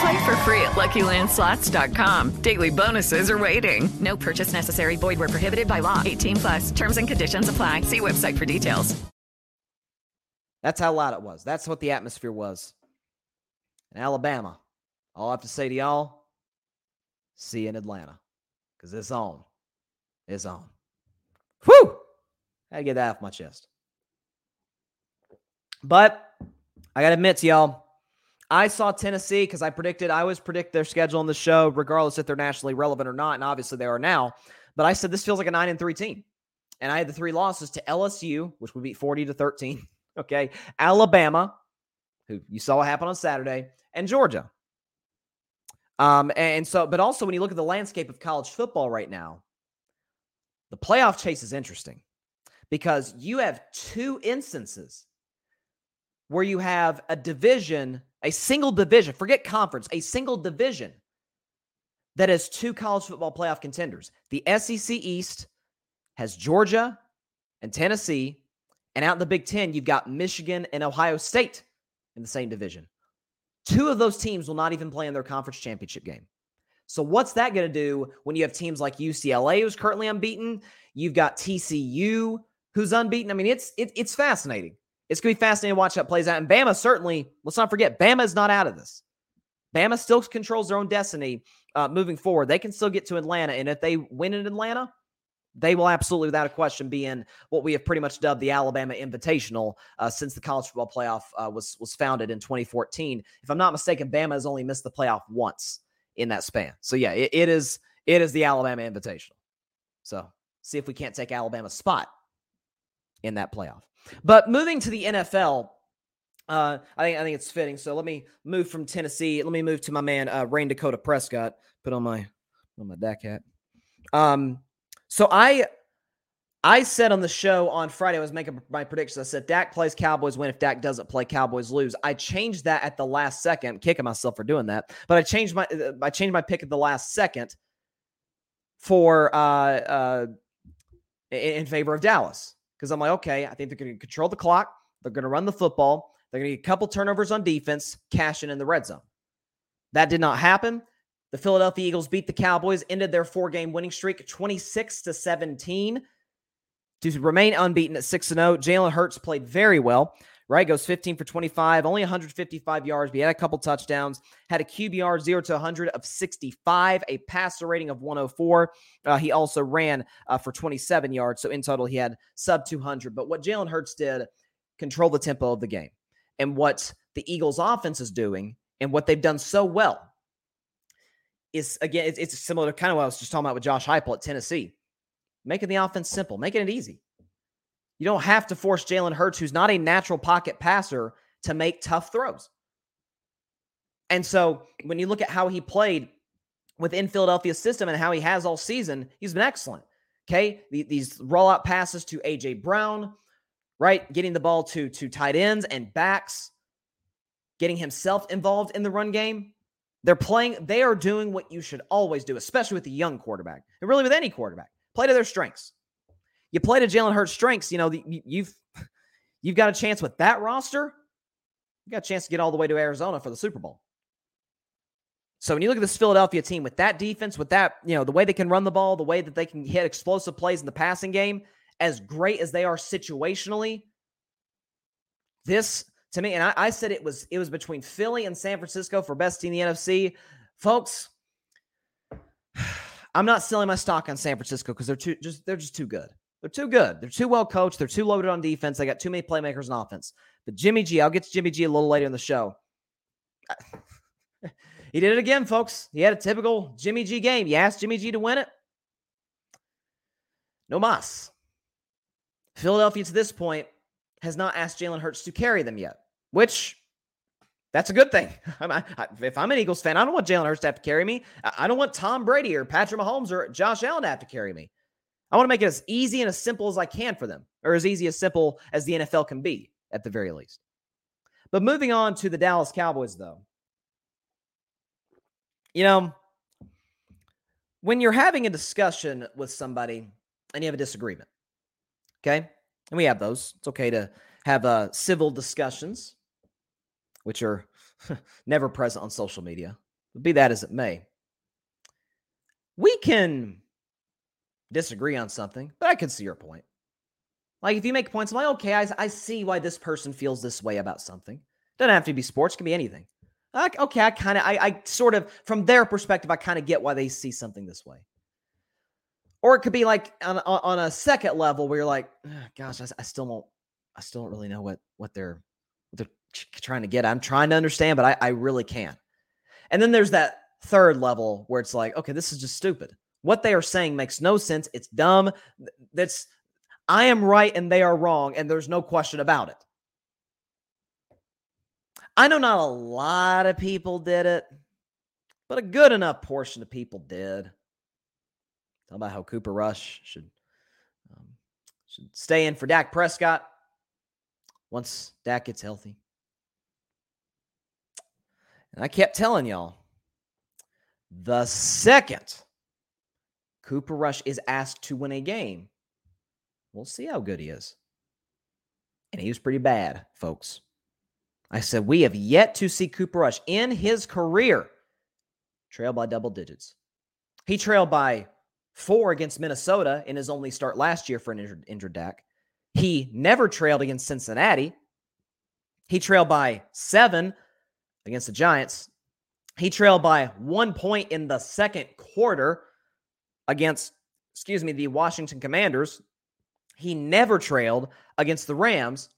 [0.00, 2.42] Play for free at LuckyLandSlots.com.
[2.42, 3.90] Daily bonuses are waiting.
[4.00, 4.96] No purchase necessary.
[4.96, 6.02] Void where prohibited by law.
[6.04, 6.70] 18 plus.
[6.70, 7.82] Terms and conditions apply.
[7.82, 8.98] See website for details.
[10.62, 11.44] That's how loud it was.
[11.44, 12.74] That's what the atmosphere was.
[13.94, 14.58] In Alabama,
[15.14, 16.24] all I have to say to y'all,
[17.36, 18.18] see you in Atlanta.
[18.76, 19.40] Because it's on.
[20.28, 20.64] It's on.
[21.64, 21.96] Whew!
[22.70, 23.68] I gotta get that off my chest.
[25.82, 26.24] But
[26.94, 27.84] I gotta admit to y'all,
[28.50, 32.18] I saw Tennessee because I predicted, I always predict their schedule on the show, regardless
[32.18, 33.34] if they're nationally relevant or not.
[33.34, 34.34] And obviously they are now.
[34.76, 36.24] But I said this feels like a nine and three team.
[36.80, 39.86] And I had the three losses to LSU, which would be 40 to 13.
[40.18, 40.50] Okay.
[40.78, 41.54] Alabama,
[42.26, 44.50] who you saw what happened on Saturday, and Georgia.
[46.00, 49.08] Um, and so, but also when you look at the landscape of college football right
[49.08, 49.44] now,
[50.70, 52.00] the playoff chase is interesting
[52.70, 55.06] because you have two instances
[56.28, 60.92] where you have a division a single division, forget conference, a single division
[62.16, 64.10] that has two college football playoff contenders.
[64.30, 65.46] The SEC East
[66.14, 66.98] has Georgia
[67.62, 68.40] and Tennessee,
[68.94, 71.62] and out in the Big Ten, you've got Michigan and Ohio State
[72.16, 72.86] in the same division.
[73.64, 76.26] Two of those teams will not even play in their conference championship game.
[76.86, 80.60] So, what's that going to do when you have teams like UCLA, who's currently unbeaten?
[80.92, 82.38] You've got TCU,
[82.74, 83.30] who's unbeaten.
[83.30, 84.74] I mean, it's it, it's fascinating.
[85.10, 86.38] It's going to be fascinating to watch how it plays out.
[86.38, 89.02] And Bama certainly, let's not forget, Bama is not out of this.
[89.74, 91.42] Bama still controls their own destiny
[91.74, 92.46] uh, moving forward.
[92.46, 93.52] They can still get to Atlanta.
[93.52, 94.92] And if they win in Atlanta,
[95.56, 98.52] they will absolutely, without a question, be in what we have pretty much dubbed the
[98.52, 103.22] Alabama Invitational uh, since the college football playoff uh, was was founded in 2014.
[103.42, 105.80] If I'm not mistaken, Bama has only missed the playoff once
[106.16, 106.72] in that span.
[106.80, 109.32] So yeah, it, it is it is the Alabama Invitational.
[110.04, 110.28] So
[110.62, 112.08] see if we can't take Alabama's spot
[113.24, 113.82] in that playoff.
[114.24, 115.70] But moving to the NFL,
[116.48, 117.76] uh, I think I think it's fitting.
[117.76, 119.42] So let me move from Tennessee.
[119.42, 121.54] Let me move to my man uh, Rayne Dakota Prescott.
[121.84, 122.26] Put on my
[122.78, 123.42] on my Dak hat.
[124.12, 124.58] Um,
[125.08, 125.66] so I
[126.64, 129.26] I said on the show on Friday, I was making my predictions.
[129.26, 130.50] I said Dak plays Cowboys win.
[130.50, 131.94] If Dak doesn't play, Cowboys lose.
[132.02, 134.92] I changed that at the last second, kicking myself for doing that.
[135.06, 137.54] But I changed my uh, I changed my pick at the last second
[138.78, 140.26] for uh, uh,
[141.30, 144.36] in favor of Dallas because I'm like, okay, I think they're going to control the
[144.36, 144.72] clock.
[145.02, 146.14] They're going to run the football.
[146.30, 149.02] They're going to get a couple turnovers on defense, cash in the red zone.
[149.92, 150.80] That did not happen.
[151.32, 156.02] The Philadelphia Eagles beat the Cowboys, ended their four game winning streak 26 to 17
[157.02, 158.56] to remain unbeaten at 6 0.
[158.56, 160.14] Jalen Hurts played very well
[160.50, 160.66] right?
[160.66, 164.64] Goes 15 for 25, only 155 yards, but he had a couple touchdowns, had a
[164.64, 168.72] QBR 0 to 100 of 65, a passer rating of 104.
[169.06, 171.40] Uh, he also ran uh, for 27 yards.
[171.40, 173.14] So in total, he had sub 200.
[173.14, 174.26] But what Jalen Hurts did,
[174.76, 175.90] control the tempo of the game.
[176.40, 180.02] And what the Eagles offense is doing and what they've done so well
[181.52, 183.62] is, again, it's, it's similar to kind of what I was just talking about with
[183.62, 184.74] Josh Heupel at Tennessee,
[185.44, 187.00] making the offense simple, making it easy.
[188.00, 191.82] You don't have to force Jalen Hurts, who's not a natural pocket passer, to make
[191.82, 192.48] tough throws.
[194.08, 196.08] And so when you look at how he played
[196.78, 199.84] within Philadelphia's system and how he has all season, he's been excellent.
[200.28, 200.62] Okay.
[200.70, 203.12] These rollout passes to AJ Brown,
[203.78, 204.10] right?
[204.12, 206.52] Getting the ball to, to tight ends and backs,
[207.58, 209.52] getting himself involved in the run game.
[210.04, 213.64] They're playing, they are doing what you should always do, especially with a young quarterback
[213.82, 214.68] and really with any quarterback.
[214.94, 215.72] Play to their strengths
[216.52, 218.52] you play to Jalen Hurts' strengths, you know, you've
[219.42, 220.92] you've got a chance with that roster.
[221.86, 223.80] You got a chance to get all the way to Arizona for the Super Bowl.
[225.40, 228.04] So when you look at this Philadelphia team with that defense, with that, you know,
[228.04, 230.60] the way they can run the ball, the way that they can hit explosive plays
[230.60, 231.42] in the passing game,
[231.80, 233.82] as great as they are situationally,
[235.46, 238.58] This to me, and I, I said it was it was between Philly and San
[238.58, 240.14] Francisco for best team in the NFC.
[240.58, 241.08] Folks,
[243.14, 245.86] I'm not selling my stock on San Francisco because they're too just they're just too
[245.86, 246.10] good.
[246.40, 247.00] They're too good.
[247.00, 247.78] They're too well coached.
[247.78, 248.78] They're too loaded on defense.
[248.78, 250.14] They got too many playmakers on offense.
[250.46, 252.56] But Jimmy G, I'll get to Jimmy G a little later in the show.
[254.92, 255.88] he did it again, folks.
[255.92, 257.46] He had a typical Jimmy G game.
[257.46, 258.48] You asked Jimmy G to win it.
[260.68, 261.30] No mas.
[262.56, 263.66] Philadelphia to this point
[264.22, 265.96] has not asked Jalen Hurts to carry them yet,
[266.30, 266.76] which
[267.72, 268.28] that's a good thing.
[268.60, 268.82] I,
[269.20, 271.24] if I'm an Eagles fan, I don't want Jalen Hurts to have to carry me.
[271.58, 274.52] I don't want Tom Brady or Patrick Mahomes or Josh Allen to have to carry
[274.52, 274.70] me.
[275.30, 277.44] I want to make it as easy and as simple as I can for them,
[277.62, 280.60] or as easy as simple as the NFL can be, at the very least.
[281.52, 283.38] But moving on to the Dallas Cowboys, though,
[285.72, 286.12] you know,
[287.80, 290.08] when you're having a discussion with somebody
[290.52, 291.28] and you have a disagreement,
[292.22, 292.48] okay,
[292.90, 294.10] and we have those, it's okay to
[294.44, 296.16] have uh, civil discussions,
[297.24, 297.66] which are
[298.46, 299.76] never present on social media.
[300.20, 301.02] Be that as it may,
[302.76, 303.58] we can
[304.72, 306.64] disagree on something, but I can see your point.
[307.62, 310.40] Like if you make points, I'm like, okay, I, I see why this person feels
[310.40, 311.40] this way about something.
[311.78, 313.06] Doesn't have to be sports, can be anything.
[313.52, 316.66] Like, okay, I kind of, I, I sort of, from their perspective, I kind of
[316.66, 317.98] get why they see something this way.
[319.42, 322.08] Or it could be like on, on a second level where you're like,
[322.56, 323.44] gosh, I, I still don't,
[323.96, 325.42] I still don't really know what what they're
[325.90, 327.04] what they're trying to get.
[327.04, 328.96] I'm trying to understand, but I, I really can't.
[329.70, 332.94] And then there's that third level where it's like, okay, this is just stupid.
[333.22, 334.68] What they are saying makes no sense.
[334.72, 335.30] It's dumb.
[335.92, 336.26] That's
[336.88, 339.56] I am right and they are wrong, and there's no question about it.
[342.16, 344.44] I know not a lot of people did it,
[345.48, 347.44] but a good enough portion of people did.
[348.88, 350.28] Talk about how Cooper Rush should
[351.16, 351.26] um,
[351.86, 353.48] should stay in for Dak Prescott
[354.70, 355.96] once Dak gets healthy.
[358.74, 359.76] And I kept telling y'all
[361.10, 362.34] the second
[363.70, 365.68] Cooper Rush is asked to win a game,
[366.72, 367.76] we'll see how good he is.
[369.12, 370.60] And he was pretty bad, folks.
[371.52, 374.68] I said, we have yet to see Cooper Rush in his career
[375.70, 376.74] trail by double digits.
[377.46, 378.26] He trailed by
[378.74, 382.24] four against Minnesota in his only start last year for an injured, injured Dak.
[382.74, 384.72] He never trailed against Cincinnati.
[385.86, 387.34] He trailed by seven
[388.04, 388.90] against the Giants.
[389.56, 392.64] He trailed by one point in the second quarter
[393.50, 393.92] against,
[394.32, 396.00] excuse me, the Washington Commanders.
[396.76, 399.10] He never trailed against the Rams.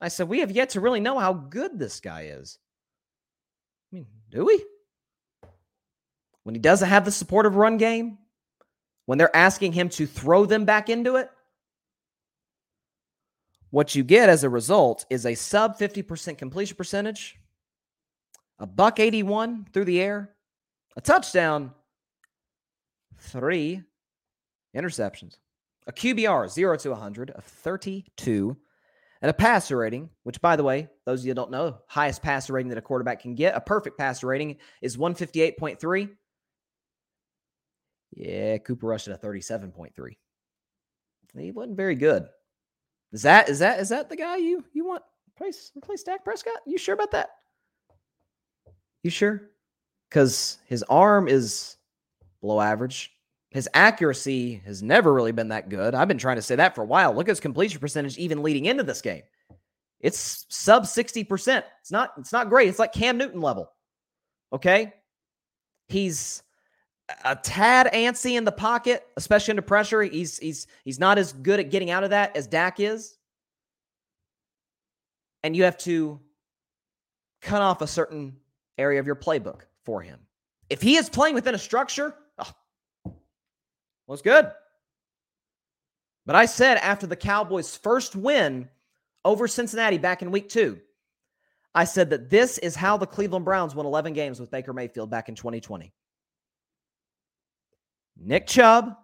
[0.00, 2.58] I said, we have yet to really know how good this guy is.
[3.90, 4.64] I mean, do we?
[6.42, 8.18] When he doesn't have the supportive run game,
[9.06, 11.30] when they're asking him to throw them back into it,
[13.70, 17.38] what you get as a result is a sub 50% completion percentage,
[18.58, 20.34] a buck 81 through the air,
[20.96, 21.72] a touchdown,
[23.20, 23.82] three
[24.76, 25.38] interceptions,
[25.86, 28.56] a QBR 0 to 100 of 32,
[29.22, 32.54] and a passer rating, which, by the way, those of you don't know, highest passer
[32.54, 36.10] rating that a quarterback can get, a perfect passer rating is 158.3.
[38.12, 40.16] Yeah, Cooper rushed at a 37.3.
[41.38, 42.26] He wasn't very good.
[43.12, 46.58] Is that is that is that the guy you you want replace replace Dak Prescott?
[46.66, 47.30] You sure about that?
[49.02, 49.50] You sure?
[50.08, 51.76] Because his arm is
[52.40, 53.12] below average.
[53.50, 55.94] His accuracy has never really been that good.
[55.94, 57.12] I've been trying to say that for a while.
[57.12, 59.22] Look at his completion percentage even leading into this game.
[60.00, 61.62] It's sub 60%.
[61.80, 62.68] It's not it's not great.
[62.68, 63.70] It's like Cam Newton level.
[64.52, 64.94] Okay?
[65.88, 66.42] He's
[67.24, 70.02] a tad antsy in the pocket, especially under pressure.
[70.02, 73.16] He's he's he's not as good at getting out of that as Dak is.
[75.42, 76.20] And you have to
[77.42, 78.36] cut off a certain
[78.78, 80.20] area of your playbook for him.
[80.68, 82.14] If he is playing within a structure,
[84.10, 84.50] was good.
[86.26, 88.68] But I said after the Cowboys' first win
[89.24, 90.80] over Cincinnati back in week two,
[91.74, 95.08] I said that this is how the Cleveland Browns won 11 games with Baker Mayfield
[95.08, 95.92] back in 2020.
[98.18, 98.96] Nick Chubb,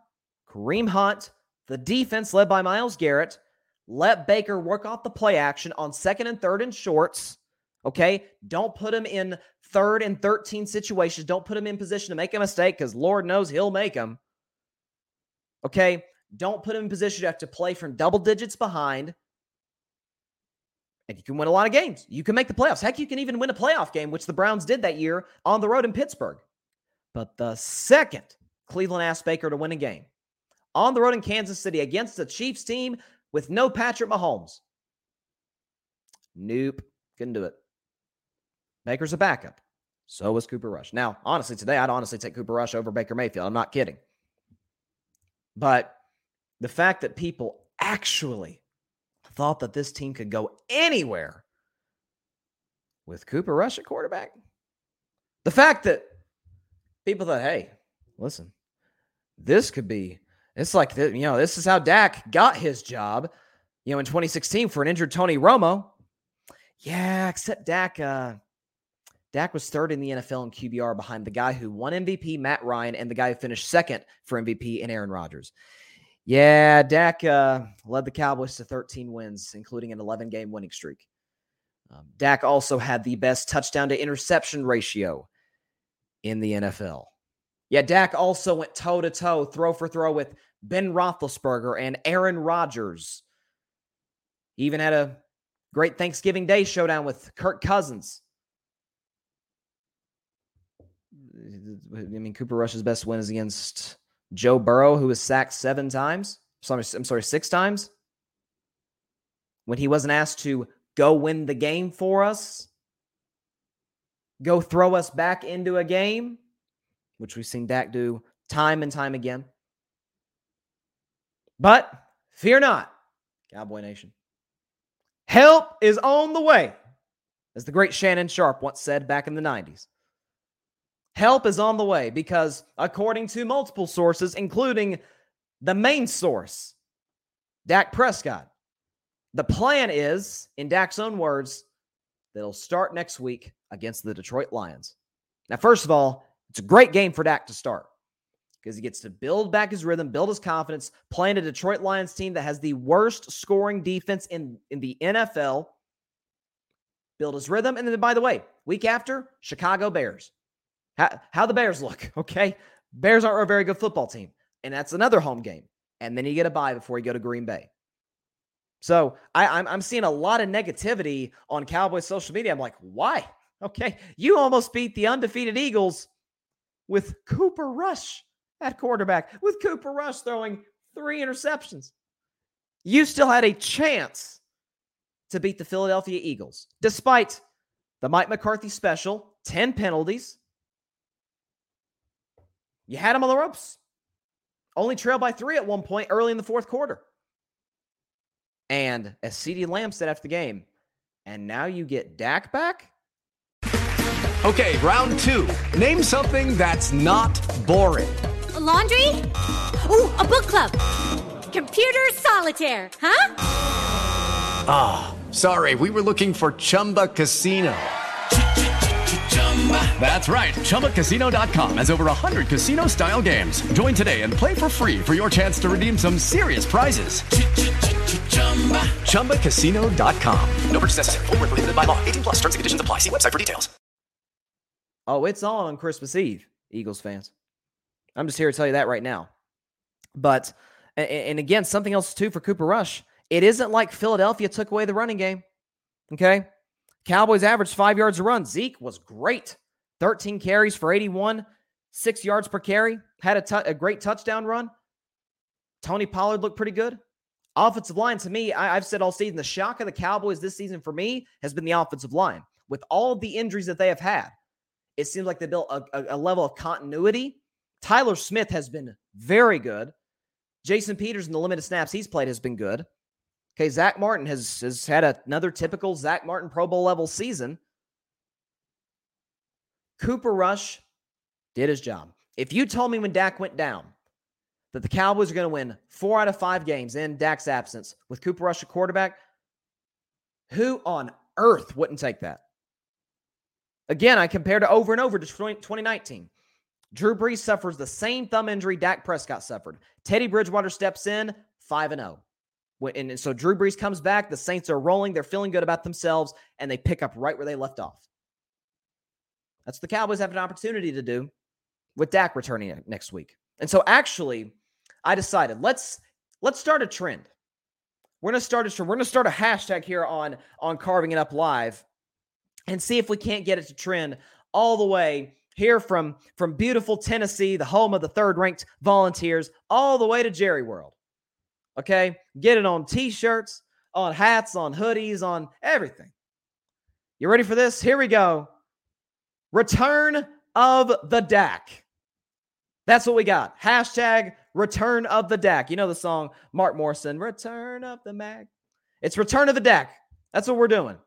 [0.51, 1.31] Kareem Hunt,
[1.69, 3.39] the defense led by Myles Garrett,
[3.87, 7.39] let Baker work off the play action on second and third and shorts.
[7.85, 8.25] Okay.
[8.49, 9.39] Don't put him in
[9.71, 11.25] third and 13 situations.
[11.25, 14.19] Don't put him in position to make a mistake because Lord knows he'll make them.
[15.67, 16.05] Okay.
[16.37, 19.15] Don't put him in position to have to play from double digits behind.
[21.09, 22.05] And you can win a lot of games.
[22.09, 22.81] You can make the playoffs.
[22.81, 25.61] Heck, you can even win a playoff game, which the Browns did that year on
[25.61, 26.39] the road in Pittsburgh.
[27.15, 28.25] But the second
[28.67, 30.05] Cleveland asked Baker to win a game
[30.75, 32.97] on the road in Kansas City against the Chiefs team
[33.33, 34.61] with no Patrick Mahomes.
[36.35, 36.83] Nope.
[37.19, 37.55] Couldn't do it.
[38.85, 39.61] Baker's a backup.
[40.07, 40.93] So was Cooper Rush.
[40.93, 43.47] Now, honestly, today I'd honestly take Cooper Rush over Baker Mayfield.
[43.47, 43.97] I'm not kidding.
[45.57, 45.95] But
[46.61, 48.63] the fact that people actually
[49.35, 51.45] thought that this team could go anywhere
[53.07, 54.33] with Cooper Rush at quarterback,
[55.45, 56.03] the fact that
[57.05, 57.71] people thought, hey,
[58.19, 58.53] listen,
[59.39, 60.19] this could be,
[60.57, 63.31] it's like, you know, this is how Dak got his job,
[63.85, 65.87] you know, in 2016 for an injured Tony Romo.
[66.81, 68.35] Yeah, except Dak, uh,
[69.33, 72.65] Dak was third in the NFL in QBR behind the guy who won MVP, Matt
[72.65, 75.53] Ryan, and the guy who finished second for MVP in Aaron Rodgers.
[76.25, 81.07] Yeah, Dak uh, led the Cowboys to 13 wins, including an 11 game winning streak.
[81.91, 85.29] Um, Dak also had the best touchdown to interception ratio
[86.23, 87.05] in the NFL.
[87.69, 92.39] Yeah, Dak also went toe to toe, throw for throw with Ben Roethlisberger and Aaron
[92.39, 93.23] Rodgers.
[94.57, 95.17] He even had a
[95.75, 98.23] great Thanksgiving Day showdown with Kirk Cousins.
[101.47, 103.97] I mean, Cooper Rush's best win is against
[104.33, 106.41] Joe Burrow, who was sacked seven times.
[106.63, 107.91] Sorry, I'm sorry, six times.
[109.67, 112.69] When he wasn't asked to go win the game for us,
[114.43, 116.39] go throw us back into a game,
[117.19, 119.45] which we've seen Dak do time and time again.
[121.59, 121.91] But
[122.31, 122.93] fear not,
[123.53, 124.13] Cowboy Nation.
[125.29, 126.73] Help is on the way,
[127.57, 129.87] as the great Shannon Sharpe once said back in the 90s.
[131.17, 134.99] Help is on the way because, according to multiple sources, including
[135.63, 136.75] the main source,
[137.67, 138.51] Dak Prescott,
[139.33, 141.65] the plan is, in Dak's own words,
[142.35, 144.95] that he'll start next week against the Detroit Lions.
[145.49, 147.87] Now, first of all, it's a great game for Dak to start
[148.63, 152.13] because he gets to build back his rhythm, build his confidence, playing a Detroit Lions
[152.13, 155.69] team that has the worst scoring defense in, in the NFL.
[157.19, 157.79] Build his rhythm.
[157.79, 160.31] And then, by the way, week after, Chicago Bears.
[160.99, 162.57] How, how the Bears look, okay?
[162.93, 164.31] Bears aren't a very good football team.
[164.65, 165.65] And that's another home game.
[166.01, 167.71] And then you get a bye before you go to Green Bay.
[168.81, 172.53] So I, I'm, I'm seeing a lot of negativity on Cowboys social media.
[172.53, 173.27] I'm like, why?
[173.65, 173.97] Okay.
[174.19, 176.09] You almost beat the undefeated Eagles
[176.89, 178.23] with Cooper Rush
[178.61, 180.63] at quarterback, with Cooper Rush throwing
[180.95, 181.93] three interceptions.
[182.85, 184.41] You still had a chance
[185.31, 187.41] to beat the Philadelphia Eagles, despite
[188.03, 190.37] the Mike McCarthy special, 10 penalties,
[192.87, 193.79] you had him on the ropes.
[194.77, 197.01] Only trailed by three at one point early in the fourth quarter.
[198.69, 200.65] And as CeeDee Lamb said after the game,
[201.25, 202.91] and now you get Dak back?
[204.45, 205.49] Okay, round two.
[205.77, 208.15] Name something that's not boring.
[208.55, 209.09] A laundry?
[209.91, 210.73] Ooh, a book club.
[211.53, 213.35] Computer solitaire, huh?
[214.69, 217.75] Ah, oh, sorry, we were looking for Chumba Casino.
[219.99, 220.55] That's right.
[220.55, 223.63] ChumbaCasino.com has over 100 casino style games.
[223.73, 227.23] Join today and play for free for your chance to redeem some serious prizes.
[229.11, 230.51] ChumbaCasino.com.
[230.71, 231.27] No purchase necessary.
[231.27, 231.99] Full prohibited by law.
[232.05, 232.99] 18 plus terms and conditions apply.
[232.99, 233.69] See website for details.
[235.09, 237.31] Oh, it's on Christmas Eve, Eagles fans.
[238.17, 239.29] I'm just here to tell you that right now.
[240.15, 240.53] But,
[240.97, 243.05] and again, something else too for Cooper Rush.
[243.31, 245.43] It isn't like Philadelphia took away the running game.
[246.13, 246.47] Okay.
[247.05, 248.45] Cowboys averaged five yards a run.
[248.45, 249.57] Zeke was great.
[250.01, 251.45] 13 carries for 81,
[251.91, 252.99] six yards per carry.
[253.21, 254.71] Had a, t- a great touchdown run.
[255.83, 256.99] Tony Pollard looked pretty good.
[257.55, 260.57] Offensive line, to me, I, have said all season, the shock of the Cowboys this
[260.57, 262.43] season for me has been the offensive line.
[262.69, 264.29] With all of the injuries that they have had,
[264.97, 267.37] it seems like they built a, a, a level of continuity.
[267.81, 269.93] Tyler Smith has been very good.
[270.65, 272.85] Jason Peters in the limited snaps he's played has been good.
[273.57, 277.59] Okay, Zach Martin has, has had another typical Zach Martin Pro Bowl level season.
[280.01, 280.81] Cooper Rush
[281.55, 282.13] did his job.
[282.37, 283.85] If you told me when Dak went down
[284.73, 287.95] that the Cowboys are going to win four out of five games in Dak's absence
[288.09, 289.19] with Cooper Rush a quarterback,
[290.51, 292.43] who on earth wouldn't take that?
[293.89, 296.29] Again, I compared it over and over to 2019.
[296.93, 299.79] Drew Brees suffers the same thumb injury Dak Prescott suffered.
[300.05, 302.19] Teddy Bridgewater steps in 5 and 0.
[302.95, 304.29] And so Drew Brees comes back.
[304.29, 305.13] The Saints are rolling.
[305.13, 308.09] They're feeling good about themselves, and they pick up right where they left off.
[309.67, 311.31] That's the Cowboys have an opportunity to do
[311.97, 313.37] with Dak returning next week.
[313.59, 314.53] And so actually,
[315.05, 316.01] I decided let's
[316.41, 317.29] let's start a trend.
[318.21, 318.89] We're gonna start a trend.
[318.89, 321.85] We're gonna start a hashtag here on on carving it up live
[322.67, 324.17] and see if we can't get it to trend
[324.53, 329.51] all the way here from from beautiful Tennessee, the home of the third ranked volunteers,
[329.69, 330.93] all the way to Jerry World.
[331.79, 332.17] Okay.
[332.39, 333.63] Get it on t shirts,
[333.95, 336.11] on hats, on hoodies, on everything.
[337.19, 337.81] You ready for this?
[337.81, 338.49] Here we go.
[339.57, 341.83] Return of the Dak.
[342.87, 343.59] That's what we got.
[343.59, 345.71] Hashtag return of the Dak.
[345.71, 348.49] You know the song, Mark Morrison, Return of the Mac.
[349.01, 349.95] It's return of the Dak.
[350.35, 350.99] That's what we're doing.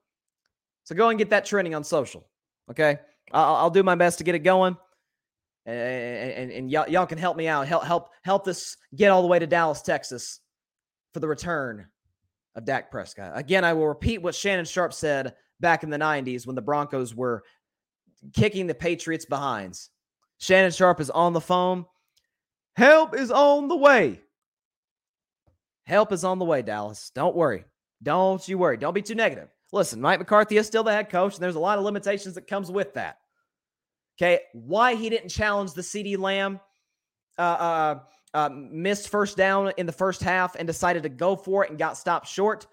[0.83, 2.25] So go and get that trending on social.
[2.71, 2.97] Okay.
[3.31, 4.75] I'll, I'll do my best to get it going.
[5.67, 7.67] And, and, and y'all, y'all can help me out.
[7.67, 10.39] Help, help, help this get all the way to Dallas, Texas
[11.13, 11.85] for the return
[12.55, 13.33] of Dak Prescott.
[13.35, 17.13] Again, I will repeat what Shannon Sharpe said back in the 90s when the Broncos
[17.13, 17.43] were
[18.33, 19.89] kicking the Patriots behinds.
[20.39, 21.85] Shannon Sharpe is on the phone.
[22.75, 24.21] Help is on the way.
[25.85, 27.11] Help is on the way, Dallas.
[27.13, 27.65] Don't worry.
[28.01, 28.77] Don't you worry.
[28.77, 29.49] Don't be too negative.
[29.71, 32.47] Listen, Mike McCarthy is still the head coach, and there's a lot of limitations that
[32.47, 33.17] comes with that.
[34.17, 36.59] Okay, why he didn't challenge the CeeDee Lamb
[37.37, 37.99] uh, uh,
[38.33, 41.79] uh, missed first down in the first half and decided to go for it and
[41.79, 42.67] got stopped short.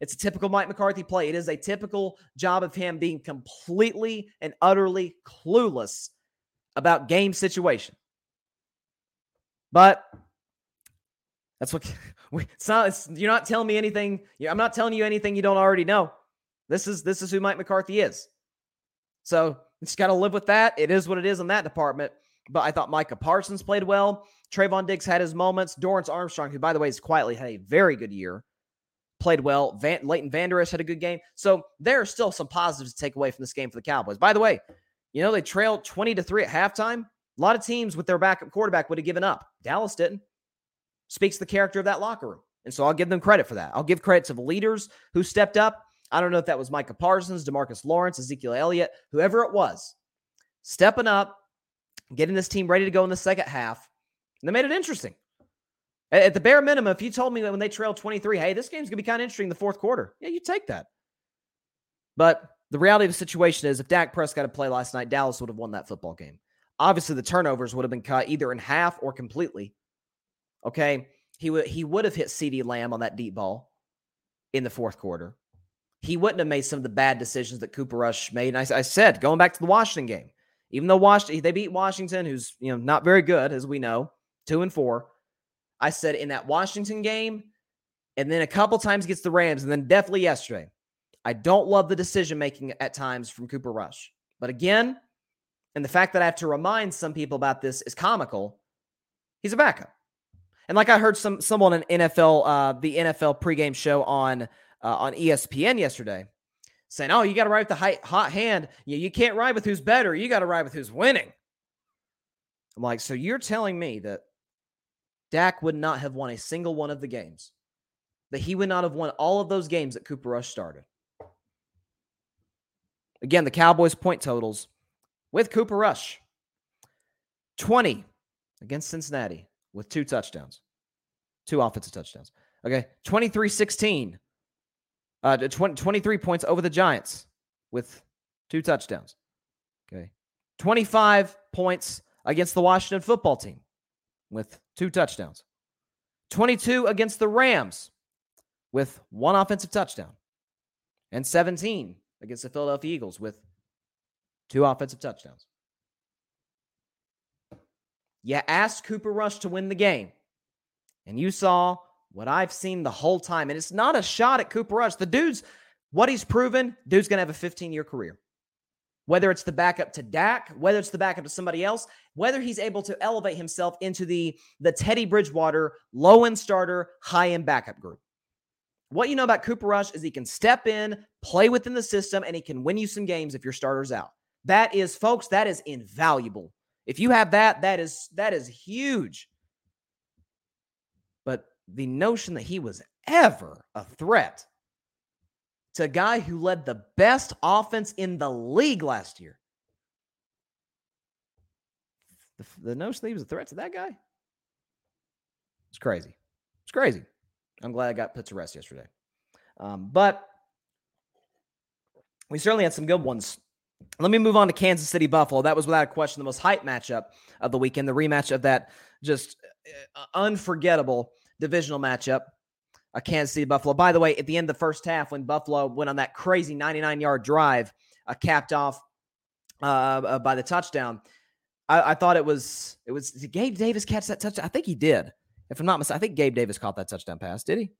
[0.00, 1.28] It's a typical Mike McCarthy play.
[1.28, 6.10] It is a typical job of him being completely and utterly clueless
[6.76, 7.94] about game situation.
[9.70, 10.04] But
[11.60, 11.94] that's what
[12.32, 12.88] it's not.
[12.88, 14.20] It's, you're not telling me anything.
[14.48, 16.12] I'm not telling you anything you don't already know.
[16.68, 18.28] This is this is who Mike McCarthy is.
[19.22, 20.74] So just got to live with that.
[20.78, 22.12] It is what it is in that department.
[22.50, 24.26] But I thought Micah Parsons played well.
[24.52, 25.76] Trevon Diggs had his moments.
[25.76, 28.44] Dorance Armstrong, who by the way has quietly had a very good year,
[29.22, 29.78] played well.
[29.80, 31.20] Van, Leighton Vander Esch had a good game.
[31.36, 34.18] So there are still some positives to take away from this game for the Cowboys.
[34.18, 34.60] By the way,
[35.12, 37.04] you know they trailed 20 to 3 at halftime.
[37.38, 39.46] A lot of teams with their backup quarterback would have given up.
[39.62, 40.20] Dallas didn't.
[41.08, 42.40] Speaks the character of that locker room.
[42.64, 43.72] And so I'll give them credit for that.
[43.74, 45.82] I'll give credit to the leaders who stepped up.
[46.10, 49.94] I don't know if that was Micah Parsons, Demarcus Lawrence, Ezekiel Elliott, whoever it was,
[50.62, 51.38] stepping up,
[52.14, 53.88] getting this team ready to go in the second half.
[54.42, 55.14] And they made it interesting.
[56.12, 58.68] At the bare minimum, if you told me that when they trailed 23, hey, this
[58.68, 60.86] game's going to be kind of interesting in the fourth quarter, yeah, you take that.
[62.18, 65.40] But the reality of the situation is if Dak Prescott had played last night, Dallas
[65.40, 66.38] would have won that football game.
[66.78, 69.74] Obviously, the turnovers would have been cut either in half or completely.
[70.66, 71.08] Okay.
[71.38, 73.72] He would he would have hit CeeDee Lamb on that deep ball
[74.52, 75.34] in the fourth quarter.
[76.00, 78.54] He wouldn't have made some of the bad decisions that Cooper Rush made.
[78.54, 80.30] And I, I said, going back to the Washington game,
[80.70, 84.10] even though Washington they beat Washington, who's you know not very good, as we know,
[84.46, 85.06] two and four.
[85.82, 87.44] I said in that Washington game,
[88.16, 90.70] and then a couple times gets the Rams, and then definitely yesterday.
[91.24, 94.12] I don't love the decision making at times from Cooper Rush.
[94.40, 94.96] But again,
[95.74, 98.58] and the fact that I have to remind some people about this is comical.
[99.42, 99.92] He's a backup.
[100.68, 104.46] And like I heard some someone in NFL, uh, the NFL pregame show on uh,
[104.82, 106.26] on ESPN yesterday,
[106.88, 108.68] saying, "Oh, you got to ride with the hot hand.
[108.84, 110.14] You, you can't ride with who's better.
[110.14, 111.32] You got to ride with who's winning."
[112.76, 114.22] I'm like, so you're telling me that
[115.32, 117.50] Dak would not have won a single one of the games,
[118.30, 120.84] that he would not have won all of those games that Cooper Rush started.
[123.22, 124.68] Again, the Cowboys' point totals
[125.32, 126.20] with Cooper Rush
[127.58, 128.04] 20
[128.60, 130.60] against Cincinnati with two touchdowns,
[131.46, 132.30] two offensive touchdowns.
[132.64, 134.18] Okay, 23 16
[135.22, 137.26] uh, 20, 23 points over the Giants
[137.70, 138.02] with
[138.50, 139.16] two touchdowns.
[139.92, 140.10] Okay.
[140.58, 143.60] 25 points against the Washington football team
[144.30, 145.44] with two touchdowns.
[146.30, 147.90] 22 against the Rams
[148.72, 150.10] with one offensive touchdown.
[151.10, 153.34] And 17 against the Philadelphia Eagles with
[154.48, 155.46] two offensive touchdowns.
[158.22, 160.12] You asked Cooper Rush to win the game,
[161.06, 161.76] and you saw
[162.12, 163.50] what I've seen the whole time.
[163.50, 164.94] And it's not a shot at Cooper Rush.
[164.94, 165.42] The dude's
[165.90, 168.18] what he's proven, dude's going to have a 15 year career.
[169.06, 172.58] Whether it's the backup to Dak, whether it's the backup to somebody else, whether he's
[172.58, 177.80] able to elevate himself into the, the Teddy Bridgewater low end starter, high end backup
[177.80, 177.98] group.
[178.90, 182.24] What you know about Cooper Rush is he can step in, play within the system,
[182.26, 184.10] and he can win you some games if your starter's out.
[184.44, 186.52] That is, folks, that is invaluable.
[186.86, 189.28] If you have that, that is that is huge.
[191.24, 194.44] But the notion that he was ever a threat
[195.74, 199.38] to a guy who led the best offense in the league last year.
[202.38, 203.96] The, the he was a threat to that guy?
[205.70, 206.12] It's crazy.
[206.64, 207.02] It's crazy.
[207.62, 208.86] I'm glad I got put to rest yesterday.
[209.58, 210.28] Um, but
[212.28, 213.38] we certainly had some good ones.
[213.98, 215.42] Let me move on to Kansas City Buffalo.
[215.42, 217.04] That was without a question the most hype matchup
[217.40, 218.70] of the weekend, the rematch of that
[219.02, 219.36] just
[219.94, 222.20] uh, unforgettable divisional matchup.
[222.94, 223.74] A Kansas City Buffalo.
[223.74, 226.14] By the way, at the end of the first half, when Buffalo went on that
[226.14, 227.72] crazy 99 yard drive,
[228.06, 228.80] uh, capped off
[229.62, 231.00] uh, uh, by the touchdown,
[231.68, 234.44] I, I, thought it was it was Gabe Davis catch that touchdown?
[234.44, 235.12] I think he did.
[235.48, 237.44] If I'm not mistaken, I think Gabe Davis caught that touchdown pass.
[237.44, 237.70] Did he?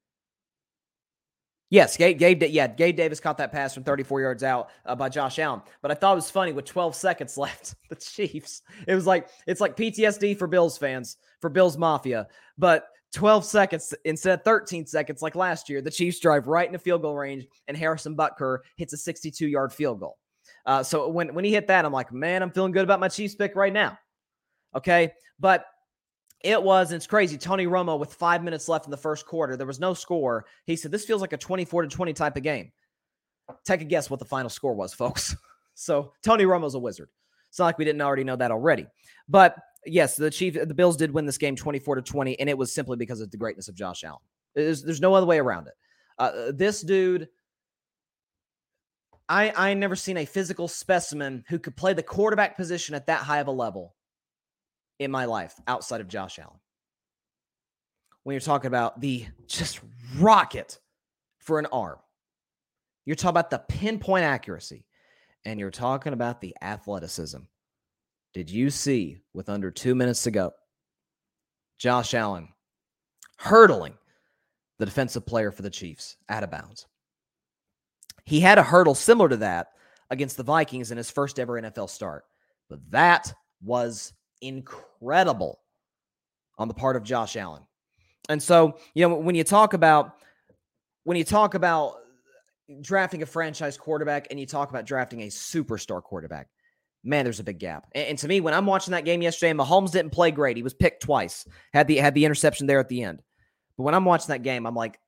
[1.72, 5.08] Yes, Gabe, Gabe, yeah, Gabe Davis caught that pass from 34 yards out uh, by
[5.08, 5.62] Josh Allen.
[5.80, 8.60] But I thought it was funny with 12 seconds left, the Chiefs.
[8.86, 12.28] It was like it's like PTSD for Bills fans, for Bills Mafia.
[12.58, 16.78] But 12 seconds instead of 13 seconds like last year, the Chiefs drive right into
[16.78, 20.18] field goal range, and Harrison Butker hits a 62 yard field goal.
[20.64, 23.08] Uh, so when when he hit that, I'm like, man, I'm feeling good about my
[23.08, 23.98] Chiefs pick right now.
[24.74, 25.66] Okay, but
[26.42, 27.38] it was, and it's crazy.
[27.38, 29.56] Tony Romo with five minutes left in the first quarter.
[29.56, 30.46] There was no score.
[30.66, 32.72] He said, This feels like a 24 to 20 type of game.
[33.64, 35.36] Take a guess what the final score was, folks.
[35.74, 37.08] So Tony Romo's a wizard.
[37.48, 38.86] It's not like we didn't already know that already.
[39.26, 39.56] But
[39.86, 42.72] yes, the Chief, the Bills did win this game 24 to 20, and it was
[42.72, 44.20] simply because of the greatness of Josh Allen.
[44.54, 45.74] There's, there's no other way around it.
[46.18, 47.28] Uh, this dude,
[49.28, 53.22] I I never seen a physical specimen who could play the quarterback position at that
[53.22, 53.94] high of a level
[54.98, 56.60] in my life outside of Josh Allen.
[58.24, 59.80] When you're talking about the just
[60.18, 60.78] rocket
[61.38, 61.98] for an arm,
[63.04, 64.84] you're talking about the pinpoint accuracy,
[65.44, 67.40] and you're talking about the athleticism.
[68.34, 70.52] Did you see with under two minutes to go,
[71.78, 72.48] Josh Allen
[73.36, 73.94] hurdling
[74.78, 76.86] the defensive player for the Chiefs out of bounds?
[78.24, 79.68] He had a hurdle similar to that
[80.10, 82.24] against the Vikings in his first ever NFL start,
[82.70, 85.60] but that was incredible
[86.58, 87.62] on the part of Josh Allen.
[88.28, 90.14] And so, you know, when you talk about
[91.04, 91.96] when you talk about
[92.80, 96.48] drafting a franchise quarterback and you talk about drafting a superstar quarterback,
[97.04, 97.86] man, there's a big gap.
[97.92, 100.56] And, and, to me, when I'm watching that game yesterday, Mahomes didn't play great.
[100.56, 103.22] He was picked twice, had the had the interception there at the end.
[103.76, 104.98] But when I'm watching that game, I'm like,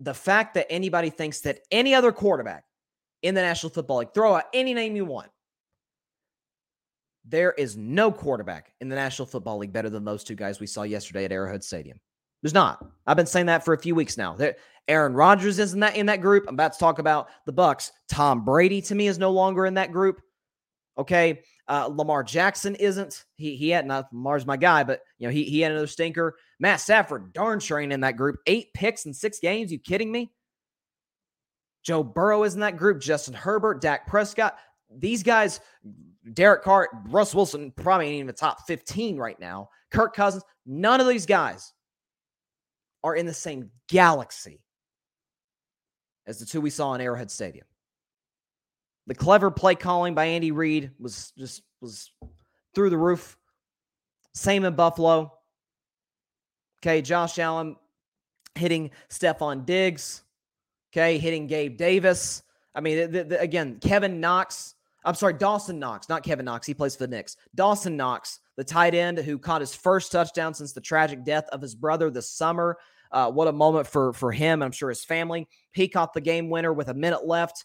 [0.00, 2.64] the fact that anybody thinks that any other quarterback
[3.22, 5.30] in the National Football League, throw out any name you want,
[7.24, 10.66] there is no quarterback in the National Football League better than those two guys we
[10.66, 12.00] saw yesterday at Arrowhead Stadium.
[12.42, 12.86] There's not.
[13.06, 14.34] I've been saying that for a few weeks now.
[14.34, 16.44] There, Aaron Rodgers is in that in that group.
[16.48, 17.92] I'm about to talk about the Bucks.
[18.08, 20.22] Tom Brady to me is no longer in that group.
[20.98, 23.24] Okay, uh, Lamar Jackson isn't.
[23.36, 26.36] He he had not Lamar's my guy, but you know he he had another stinker.
[26.58, 28.36] Matt Stafford darn sure ain't in that group.
[28.46, 29.70] Eight picks in six games.
[29.70, 30.32] You kidding me?
[31.84, 33.00] Joe Burrow is in that group.
[33.00, 34.58] Justin Herbert, Dak Prescott.
[34.90, 35.60] These guys
[36.34, 39.68] Derek Carr, Russ Wilson, probably ain't even the top 15 right now.
[39.90, 41.72] Kirk Cousins, none of these guys
[43.02, 44.60] are in the same galaxy
[46.26, 47.66] as the two we saw in Arrowhead Stadium.
[49.08, 52.12] The clever play calling by Andy Reid was just was
[52.74, 53.36] through the roof.
[54.34, 55.32] Same in Buffalo.
[56.80, 57.74] Okay, Josh Allen
[58.54, 60.22] hitting Stefon Diggs.
[60.92, 62.44] Okay, hitting Gabe Davis.
[62.74, 66.66] I mean, the, the, again, Kevin Knox I'm sorry, Dawson Knox, not Kevin Knox.
[66.66, 67.36] He plays for the Knicks.
[67.54, 71.62] Dawson Knox, the tight end who caught his first touchdown since the tragic death of
[71.62, 72.78] his brother this summer.
[73.10, 74.62] Uh, what a moment for for him.
[74.62, 75.48] I'm sure his family.
[75.72, 77.64] He caught the game winner with a minute left.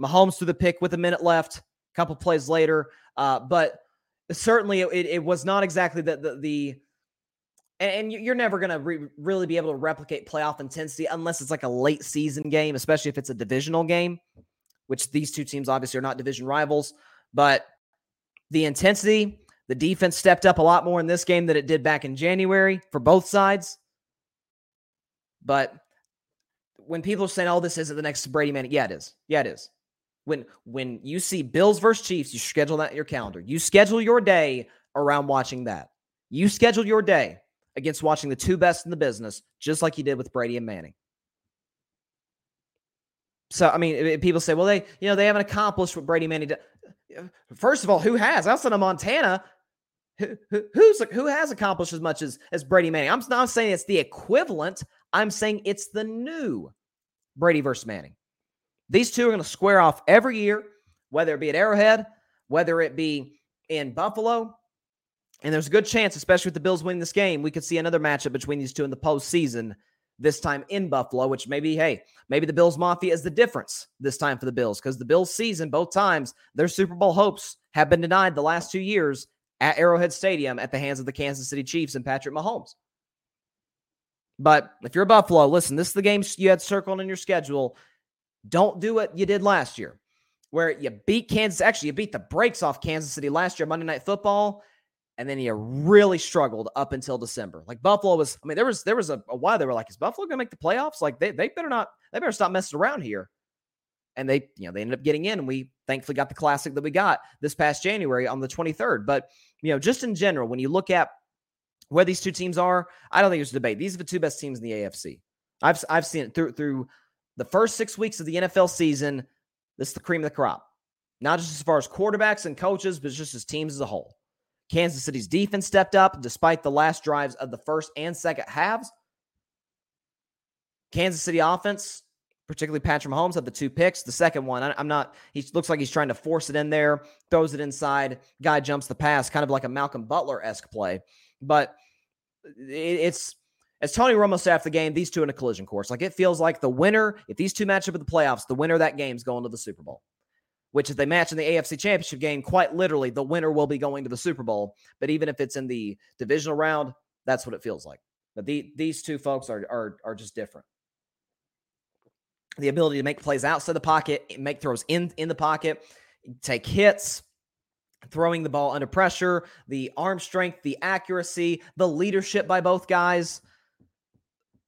[0.00, 1.62] Mahomes threw the pick with a minute left, a
[1.94, 2.90] couple plays later.
[3.16, 3.78] Uh, but
[4.30, 6.74] certainly it, it, was not exactly the, the, the
[7.80, 11.50] and you're never going to re- really be able to replicate playoff intensity unless it's
[11.50, 14.18] like a late season game, especially if it's a divisional game
[14.86, 16.94] which these two teams obviously are not division rivals,
[17.34, 17.66] but
[18.50, 21.82] the intensity, the defense stepped up a lot more in this game than it did
[21.82, 23.78] back in January for both sides.
[25.44, 25.74] But
[26.76, 29.14] when people are saying, "Oh, this isn't the next Brady Manning," yeah, it is.
[29.28, 29.70] Yeah, it is.
[30.26, 33.40] When when you see Bills versus Chiefs, you schedule that in your calendar.
[33.40, 35.90] You schedule your day around watching that.
[36.30, 37.38] You schedule your day
[37.76, 40.66] against watching the two best in the business, just like you did with Brady and
[40.66, 40.94] Manning.
[43.50, 46.48] So I mean, people say, well, they you know they haven't accomplished what Brady Manning
[46.48, 46.58] did.
[47.16, 47.22] Uh,
[47.54, 49.44] first of all, who has outside of Montana?
[50.18, 53.10] Who, who, who's who has accomplished as much as as Brady Manning?
[53.10, 54.82] I'm not saying it's the equivalent.
[55.12, 56.72] I'm saying it's the new
[57.36, 58.16] Brady versus Manning.
[58.88, 60.64] These two are going to square off every year,
[61.10, 62.06] whether it be at Arrowhead,
[62.48, 64.56] whether it be in Buffalo.
[65.42, 67.78] And there's a good chance, especially with the Bills winning this game, we could see
[67.78, 69.74] another matchup between these two in the postseason
[70.18, 74.16] this time in Buffalo, which maybe, hey, maybe the Bills Mafia is the difference this
[74.16, 77.90] time for the Bills because the Bills season, both times, their Super Bowl hopes have
[77.90, 79.26] been denied the last two years
[79.60, 82.74] at Arrowhead Stadium at the hands of the Kansas City Chiefs and Patrick Mahomes.
[84.38, 87.16] But if you're a Buffalo, listen, this is the game you had circled in your
[87.16, 87.76] schedule.
[88.48, 89.98] Don't do what you did last year,
[90.50, 91.60] where you beat Kansas.
[91.60, 94.62] Actually, you beat the brakes off Kansas City last year, Monday Night Football,
[95.18, 97.64] and then you really struggled up until December.
[97.66, 99.90] Like Buffalo was, I mean, there was there was a, a while they were like,
[99.90, 101.00] is Buffalo gonna make the playoffs?
[101.00, 103.30] Like they they better not, they better stop messing around here.
[104.18, 106.74] And they, you know, they ended up getting in, and we thankfully got the classic
[106.74, 109.04] that we got this past January on the 23rd.
[109.04, 109.28] But
[109.62, 111.10] you know, just in general, when you look at
[111.88, 113.78] where these two teams are, I don't think there's a debate.
[113.78, 115.20] These are the two best teams in the AFC.
[115.62, 116.88] I've I've seen it through through
[117.36, 119.26] the first six weeks of the NFL season.
[119.78, 120.66] This is the cream of the crop,
[121.20, 124.16] not just as far as quarterbacks and coaches, but just as teams as a whole.
[124.70, 128.90] Kansas City's defense stepped up despite the last drives of the first and second halves.
[130.92, 132.02] Kansas City offense,
[132.48, 134.02] particularly Patrick Mahomes, had the two picks.
[134.02, 136.70] The second one, I, am not, he looks like he's trying to force it in
[136.70, 140.70] there, throws it inside, guy jumps the pass, kind of like a Malcolm Butler esque
[140.70, 141.00] play.
[141.40, 141.76] But
[142.46, 143.36] uh, it's
[143.80, 145.90] as Tony Romo said after the game, these two in a collision course.
[145.90, 148.54] Like it feels like the winner, if these two match up in the playoffs, the
[148.54, 150.02] winner of that game is going to the Super Bowl.
[150.72, 153.78] Which if they match in the AFC championship game, quite literally, the winner will be
[153.78, 154.74] going to the Super Bowl.
[155.00, 156.92] But even if it's in the divisional round,
[157.24, 158.00] that's what it feels like.
[158.34, 160.66] But the, these two folks are, are, are just different.
[162.58, 165.82] The ability to make plays outside the pocket, make throws in, in the pocket,
[166.42, 167.22] take hits,
[168.10, 173.40] throwing the ball under pressure, the arm strength, the accuracy, the leadership by both guys.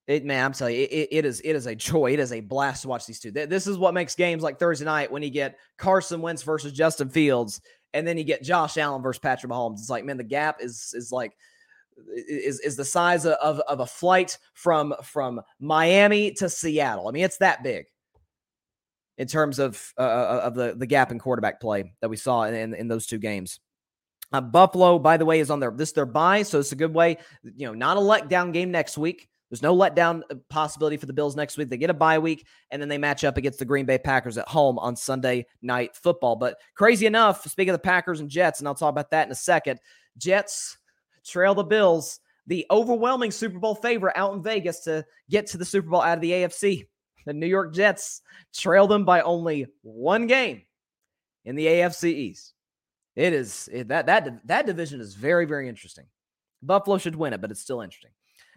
[0.08, 2.14] It man, I'm telling you, it, it is it is a joy.
[2.14, 3.30] It is a blast to watch these two.
[3.30, 7.10] This is what makes games like Thursday night when you get Carson Wentz versus Justin
[7.10, 7.60] Fields,
[7.92, 9.74] and then you get Josh Allen versus Patrick Mahomes.
[9.74, 11.36] It's like man, the gap is is like
[12.16, 17.06] is is the size of of a flight from from Miami to Seattle.
[17.06, 17.84] I mean, it's that big
[19.18, 22.44] in terms of uh, uh, of the the gap in quarterback play that we saw
[22.44, 23.60] in in, in those two games.
[24.32, 26.94] Uh, Buffalo, by the way, is on their this their bye, so it's a good
[26.94, 27.18] way.
[27.42, 29.28] You know, not a letdown game next week.
[29.50, 31.70] There's no letdown uh, possibility for the Bills next week.
[31.70, 34.36] They get a bye week, and then they match up against the Green Bay Packers
[34.36, 36.36] at home on Sunday night football.
[36.36, 39.32] But crazy enough, speaking of the Packers and Jets, and I'll talk about that in
[39.32, 39.80] a second.
[40.18, 40.76] Jets
[41.24, 45.64] trail the Bills, the overwhelming Super Bowl favorite out in Vegas to get to the
[45.64, 46.86] Super Bowl out of the AFC.
[47.26, 48.22] The New York Jets
[48.54, 50.62] trail them by only one game
[51.44, 52.54] in the AFC East.
[53.16, 56.06] It is it, that that that division is very very interesting.
[56.62, 58.12] Buffalo should win it, but it's still interesting.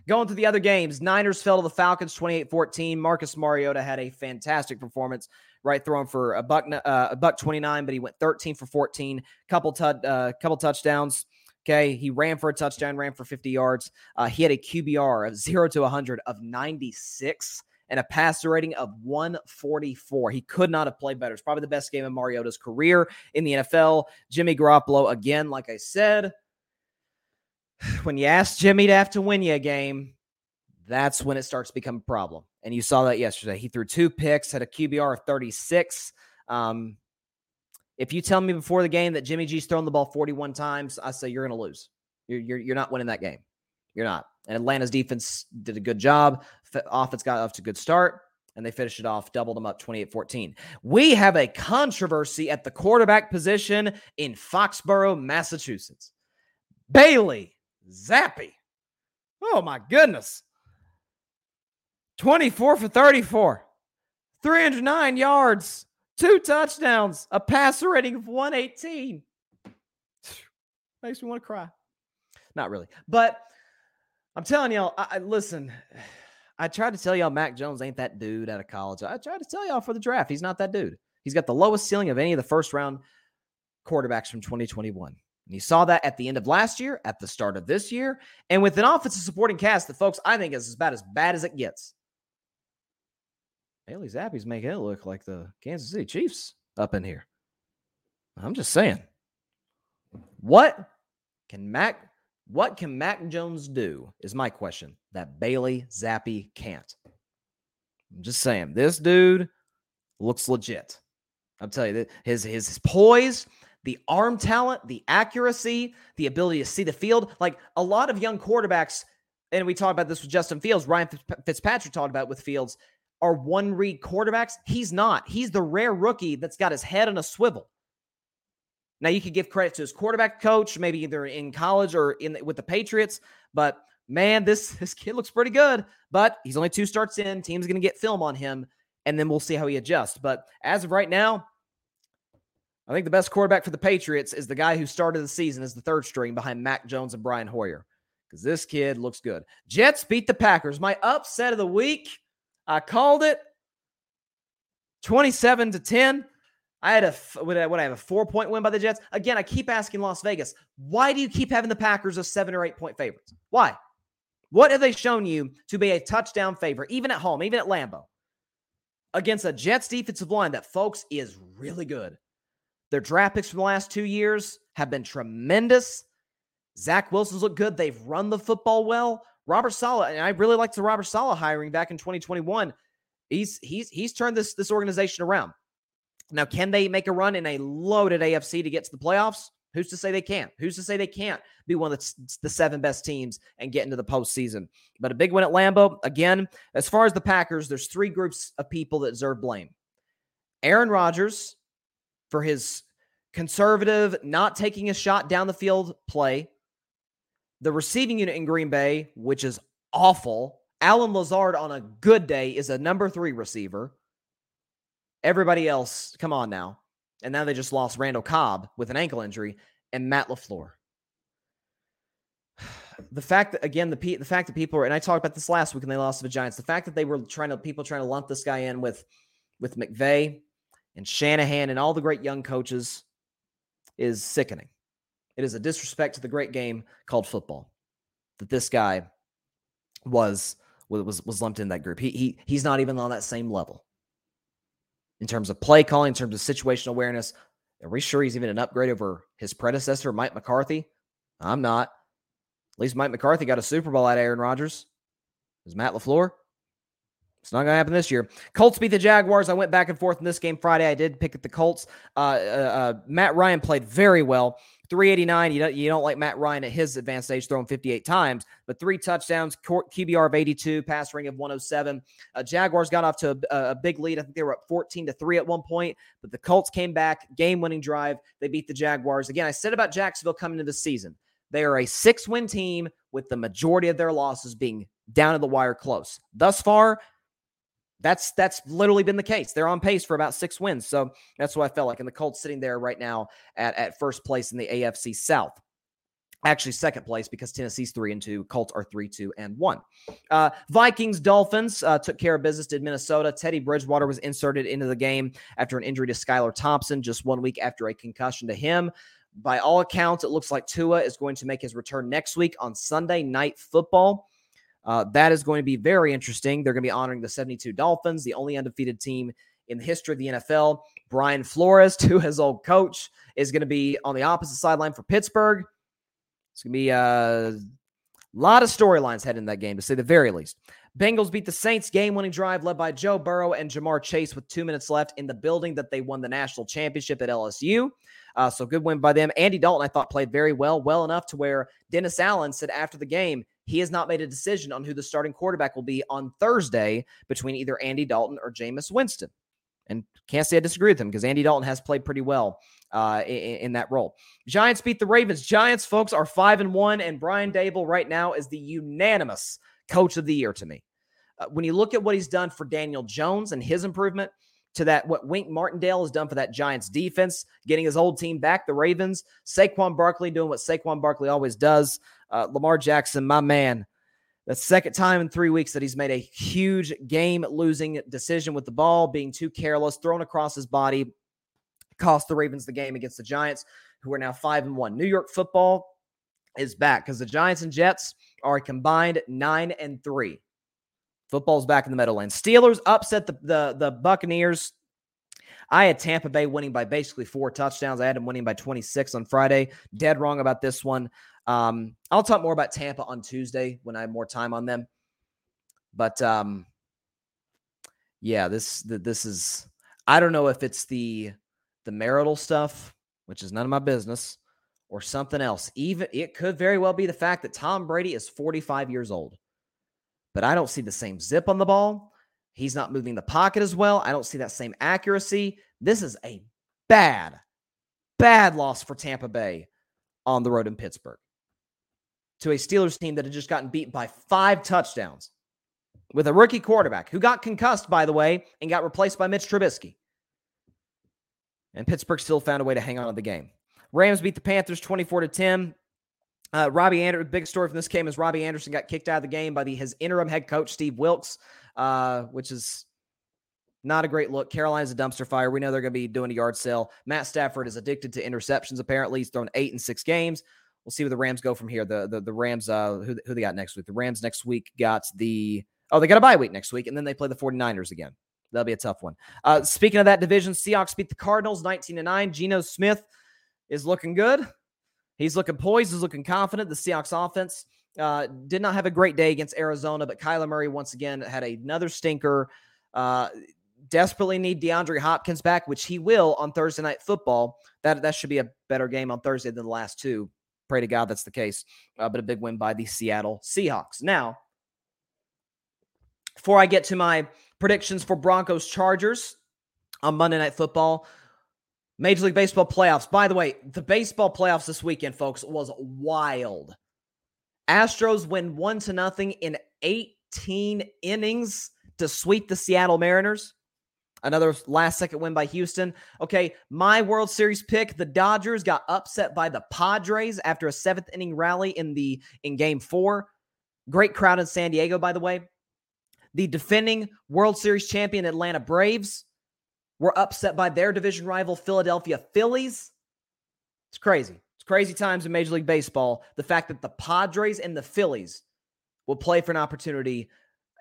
[0.08, 2.98] Going to the other games, Niners fell to the Falcons 28-14.
[2.98, 5.30] Marcus Mariota had a fantastic performance,
[5.64, 9.22] right throwing for a buck uh, a buck 29, but he went 13 for 14,
[9.48, 11.26] couple tu- uh, couple touchdowns.
[11.64, 13.92] Okay, he ran for a touchdown, ran for 50 yards.
[14.16, 18.74] Uh, he had a QBR of 0 to 100 of 96 and a passer rating
[18.76, 20.32] of 144.
[20.32, 21.34] He could not have played better.
[21.34, 24.06] It's probably the best game of Mariota's career in the NFL.
[24.32, 26.32] Jimmy Garoppolo, again, like I said,
[28.04, 30.14] when you ask Jimmy to have to win you a game,
[30.88, 32.44] that's when it starts to become a problem.
[32.64, 33.58] And you saw that yesterday.
[33.58, 36.14] He threw two picks, had a QBR of 36.
[36.48, 36.98] Um,
[37.98, 41.00] if you tell me before the game that Jimmy G's thrown the ball 41 times,
[41.00, 41.90] I say you're going to lose.
[42.28, 43.40] You're, you're, you're not winning that game.
[43.94, 44.26] You're not.
[44.48, 46.44] And Atlanta's defense did a good job.
[46.88, 48.22] Offense got off to a good start,
[48.56, 50.56] and they finished it off, doubled them up 28 14.
[50.84, 56.12] We have a controversy at the quarterback position in Foxborough, Massachusetts.
[56.92, 57.56] Bailey
[57.90, 58.54] Zappe.
[59.42, 60.44] Oh, my goodness.
[62.18, 63.66] 24 for 34,
[64.44, 69.24] 309 yards, two touchdowns, a passer rating of 118.
[71.02, 71.68] Makes me want to cry.
[72.54, 72.88] Not really.
[73.08, 73.38] But
[74.36, 75.72] I'm telling y'all, I, I, listen,
[76.60, 79.02] I tried to tell y'all Mac Jones ain't that dude out of college.
[79.02, 80.98] I tried to tell y'all for the draft, he's not that dude.
[81.24, 83.00] He's got the lowest ceiling of any of the first round
[83.88, 85.16] quarterbacks from 2021.
[85.52, 87.92] And you saw that at the end of last year, at the start of this
[87.92, 91.36] year, and with an offensive supporting cast that folks I think is about as bad
[91.36, 91.94] as it gets.
[93.86, 97.28] Bailey Zappe's making it look like the Kansas City Chiefs up in here.
[98.42, 99.04] I'm just saying.
[100.40, 100.90] What
[101.50, 102.10] can Mac
[102.48, 104.14] what can Mac Jones do?
[104.22, 106.96] Is my question that Bailey Zappe can't.
[108.16, 109.50] I'm just saying, this dude
[110.18, 111.02] looks legit.
[111.60, 113.48] I'll tell you that his his poise,
[113.84, 117.36] the arm talent, the accuracy, the ability to see the field.
[117.40, 119.06] Like a lot of young quarterbacks,
[119.52, 121.10] and we talked about this with Justin Fields, Ryan
[121.46, 122.78] Fitzpatrick talked about with Fields,
[123.22, 124.54] are one read quarterbacks.
[124.66, 125.28] He's not.
[125.28, 127.70] He's the rare rookie that's got his head on a swivel.
[129.00, 132.38] Now you could give credit to his quarterback coach, maybe either in college or in
[132.44, 133.20] with the Patriots,
[133.54, 135.86] but man, this this kid looks pretty good.
[136.12, 137.42] But he's only two starts in.
[137.42, 138.68] Team's going to get film on him,
[139.06, 140.18] and then we'll see how he adjusts.
[140.18, 141.46] But as of right now,
[142.92, 145.64] I think the best quarterback for the Patriots is the guy who started the season
[145.64, 147.86] as the third string behind Mac Jones and Brian Hoyer.
[148.30, 149.44] because this kid looks good.
[149.70, 150.78] Jets beat the Packers.
[150.78, 152.10] My upset of the week.
[152.68, 153.40] I called it
[155.04, 156.26] 27 to 10.
[156.82, 157.12] I had a
[157.42, 159.00] what I, have a four point win by the Jets.
[159.14, 162.54] Again, I keep asking Las Vegas, why do you keep having the Packers as seven
[162.54, 163.34] or eight point favorites?
[163.52, 163.74] Why?
[164.50, 167.68] What have they shown you to be a touchdown favorite, even at home, even at
[167.68, 168.04] Lambeau,
[169.14, 172.18] against a Jets defensive line that, folks, is really good?
[172.92, 176.04] Their draft picks from the last two years have been tremendous.
[176.78, 177.76] Zach Wilson's looked good.
[177.76, 179.24] They've run the football well.
[179.48, 182.74] Robert Saleh, and I really liked the Robert Saleh hiring back in 2021.
[183.30, 185.52] He's he's he's turned this this organization around.
[186.32, 189.50] Now, can they make a run in a loaded AFC to get to the playoffs?
[189.74, 190.52] Who's to say they can't?
[190.60, 193.86] Who's to say they can't be one of the, the seven best teams and get
[193.86, 194.68] into the postseason?
[195.00, 195.98] But a big win at Lambeau.
[196.04, 199.70] Again, as far as the Packers, there's three groups of people that deserve blame.
[200.62, 201.56] Aaron Rodgers
[202.32, 202.84] for his
[203.34, 206.50] conservative, not taking a shot down the field play.
[207.60, 209.60] The receiving unit in Green Bay, which is
[209.94, 210.60] awful.
[210.80, 213.94] Allen Lazard on a good day is a number three receiver.
[215.24, 216.80] Everybody else, come on now.
[217.22, 219.58] And now they just lost Randall Cobb with an ankle injury
[219.94, 220.72] and Matt LaFleur.
[223.12, 225.50] The fact that again the the fact that people are and I talked about this
[225.50, 226.56] last week when they lost to the Giants.
[226.56, 229.04] The fact that they were trying to people trying to lump this guy in with
[229.60, 230.42] with McVay
[230.96, 233.04] and Shanahan and all the great young coaches
[233.98, 234.70] is sickening.
[235.38, 237.72] It is a disrespect to the great game called football
[238.40, 239.04] that this guy
[240.06, 240.56] was
[240.90, 242.00] was was lumped in that group.
[242.00, 243.86] He he he's not even on that same level
[245.22, 247.34] in terms of play calling, in terms of situational awareness.
[247.84, 250.86] Are we sure he's even an upgrade over his predecessor, Mike McCarthy?
[251.40, 251.90] I'm not.
[252.76, 254.86] At least Mike McCarthy got a Super Bowl out of Aaron Rodgers.
[255.66, 256.32] Is Matt LaFleur?
[257.42, 258.30] It's not going to happen this year.
[258.54, 259.50] Colts beat the Jaguars.
[259.50, 260.86] I went back and forth in this game Friday.
[260.86, 261.88] I did pick at the Colts.
[262.16, 264.60] Uh, uh, uh, Matt Ryan played very well.
[264.92, 265.54] 389.
[265.54, 268.78] You don't, you don't like Matt Ryan at his advanced age throwing 58 times, but
[268.78, 272.02] three touchdowns, QBR of 82, passer rating of 107.
[272.36, 274.20] Uh, Jaguars got off to a, a, big lead.
[274.20, 276.92] I think they were up 14 to 3 at one point, but the Colts came
[276.92, 278.18] back, game winning drive.
[278.42, 279.30] They beat the Jaguars.
[279.30, 281.16] Again, I said about Jacksonville coming into the season.
[281.52, 285.40] They are a six win team with the majority of their losses being down to
[285.40, 286.20] the wire close.
[286.34, 287.00] Thus far,
[288.02, 289.54] that's that's literally been the case.
[289.54, 290.88] They're on pace for about six wins.
[290.88, 292.00] So that's what I felt like.
[292.00, 295.60] And the Colts sitting there right now at, at first place in the AFC South.
[296.44, 298.44] Actually, second place because Tennessee's three and two.
[298.46, 299.80] Colts are three, two, and one.
[300.32, 303.32] Uh, Vikings, Dolphins uh, took care of business, did Minnesota.
[303.32, 307.44] Teddy Bridgewater was inserted into the game after an injury to Skylar Thompson just one
[307.44, 308.90] week after a concussion to him.
[309.36, 312.56] By all accounts, it looks like Tua is going to make his return next week
[312.60, 314.28] on Sunday Night Football.
[314.84, 316.64] Uh, that is going to be very interesting.
[316.64, 319.32] They're going to be honoring the 72 Dolphins, the only undefeated team
[319.68, 320.80] in the history of the NFL.
[321.10, 325.04] Brian Flores, to his old coach, is going to be on the opposite sideline for
[325.04, 325.64] Pittsburgh.
[326.54, 327.58] It's going to be a
[328.34, 330.58] lot of storylines heading in that game, to say the very least.
[330.98, 334.46] Bengals beat the Saints game winning drive led by Joe Burrow and Ja'Marr Chase with
[334.50, 337.90] two minutes left in the building that they won the national championship at LSU.
[338.36, 339.32] Uh, so good win by them.
[339.38, 342.98] Andy Dalton, I thought, played very well, well enough to where Dennis Allen said after
[342.98, 346.04] the game, he has not made a decision on who the starting quarterback will be
[346.10, 349.30] on Thursday between either Andy Dalton or Jameis Winston.
[349.88, 352.60] And can't say I disagree with him because Andy Dalton has played pretty well
[352.92, 354.16] uh, in, in, that role.
[354.46, 355.42] Giants beat the Ravens.
[355.42, 359.58] Giants, folks, are five and one, and Brian Daboll right now is the unanimous
[359.90, 360.84] coach of the year to me.
[361.40, 364.32] Uh, when you look at what he's done for Daniel Jones and his improvement,
[364.76, 368.40] to that what Wink Martindale has done for that Giants defense, getting his old team
[368.40, 369.24] back, the Ravens.
[369.46, 372.00] Saquon Barkley doing what Saquon Barkley always does.
[372.30, 373.86] Uh, Lamar Jackson, my man.
[374.48, 378.66] The second time in three weeks that he's made a huge game losing decision with
[378.66, 381.14] the ball, being too careless, thrown across his body,
[382.00, 383.66] cost the Ravens the game against the Giants,
[384.02, 384.98] who are now five and one.
[384.98, 385.96] New York football
[386.58, 390.40] is back because the Giants and Jets are combined nine and three.
[391.32, 392.40] Football's back in the Meadowlands.
[392.40, 394.74] Steelers upset the, the, the Buccaneers.
[395.70, 398.02] I had Tampa Bay winning by basically four touchdowns.
[398.02, 399.70] I had them winning by 26 on Friday.
[399.96, 401.10] Dead wrong about this one.
[401.48, 404.86] Um, I'll talk more about Tampa on Tuesday when I have more time on them.
[405.96, 406.66] But um,
[408.22, 409.68] yeah, this this is
[410.08, 411.32] I don't know if it's the
[411.86, 412.94] the marital stuff,
[413.26, 414.38] which is none of my business,
[414.90, 415.72] or something else.
[415.76, 419.38] Even it could very well be the fact that Tom Brady is 45 years old
[420.34, 422.14] but I don't see the same zip on the ball.
[422.54, 424.02] He's not moving the pocket as well.
[424.06, 425.58] I don't see that same accuracy.
[425.80, 426.44] This is a
[426.90, 427.40] bad,
[428.20, 429.68] bad loss for Tampa Bay
[430.26, 431.18] on the road in Pittsburgh
[432.42, 435.32] to a Steelers team that had just gotten beat by five touchdowns
[436.14, 439.48] with a rookie quarterback who got concussed, by the way, and got replaced by Mitch
[439.48, 439.96] Trubisky.
[441.74, 443.50] And Pittsburgh still found a way to hang on to the game.
[443.94, 445.76] Rams beat the Panthers 24 to 10.
[446.54, 449.22] Uh, Robbie Anderson, big story from this game is Robbie Anderson got kicked out of
[449.24, 451.38] the game by the, his interim head coach, Steve Wilks,
[451.78, 452.86] uh, which is
[453.84, 454.50] not a great look.
[454.50, 455.50] Carolina's a dumpster fire.
[455.50, 456.92] We know they're going to be doing a yard sale.
[457.06, 459.22] Matt Stafford is addicted to interceptions, apparently.
[459.22, 460.44] He's thrown eight in six games.
[460.84, 461.86] We'll see where the Rams go from here.
[461.86, 463.86] The the, the Rams, uh, who, who they got next week?
[463.86, 466.98] The Rams next week got the, oh, they got a bye week next week, and
[466.98, 468.12] then they play the 49ers again.
[468.52, 469.16] That'll be a tough one.
[469.44, 472.34] Uh, speaking of that division, Seahawks beat the Cardinals 19 to 9.
[472.34, 473.04] Geno Smith
[473.70, 474.46] is looking good.
[475.22, 476.70] He's looking poised, he's looking confident.
[476.70, 477.66] The Seahawks offense
[478.00, 481.44] uh, did not have a great day against Arizona, but Kyler Murray once again had
[481.44, 482.50] another stinker.
[482.94, 483.30] Uh,
[483.90, 487.60] desperately need DeAndre Hopkins back, which he will on Thursday night football.
[487.84, 490.30] That that should be a better game on Thursday than the last two.
[490.68, 491.66] Pray to God that's the case.
[492.00, 494.02] Uh, but a big win by the Seattle Seahawks.
[494.02, 494.38] Now,
[496.36, 497.28] before I get to my
[497.60, 499.38] predictions for Broncos Chargers
[500.02, 501.06] on Monday Night Football,
[502.02, 503.10] Major League Baseball playoffs.
[503.10, 506.76] By the way, the baseball playoffs this weekend, folks, was wild.
[507.70, 513.54] Astros win one to nothing in 18 innings to sweep the Seattle Mariners.
[514.24, 515.94] Another last second win by Houston.
[516.20, 521.08] Okay, my World Series pick, the Dodgers got upset by the Padres after a seventh
[521.14, 523.28] inning rally in the in game four.
[523.92, 525.42] Great crowd in San Diego, by the way.
[526.34, 529.26] The defending World Series champion Atlanta Braves
[530.02, 532.92] were upset by their division rival Philadelphia Phillies.
[533.92, 534.34] It's crazy.
[534.58, 536.24] It's crazy times in Major League Baseball.
[536.38, 538.42] The fact that the Padres and the Phillies
[539.06, 540.30] will play for an opportunity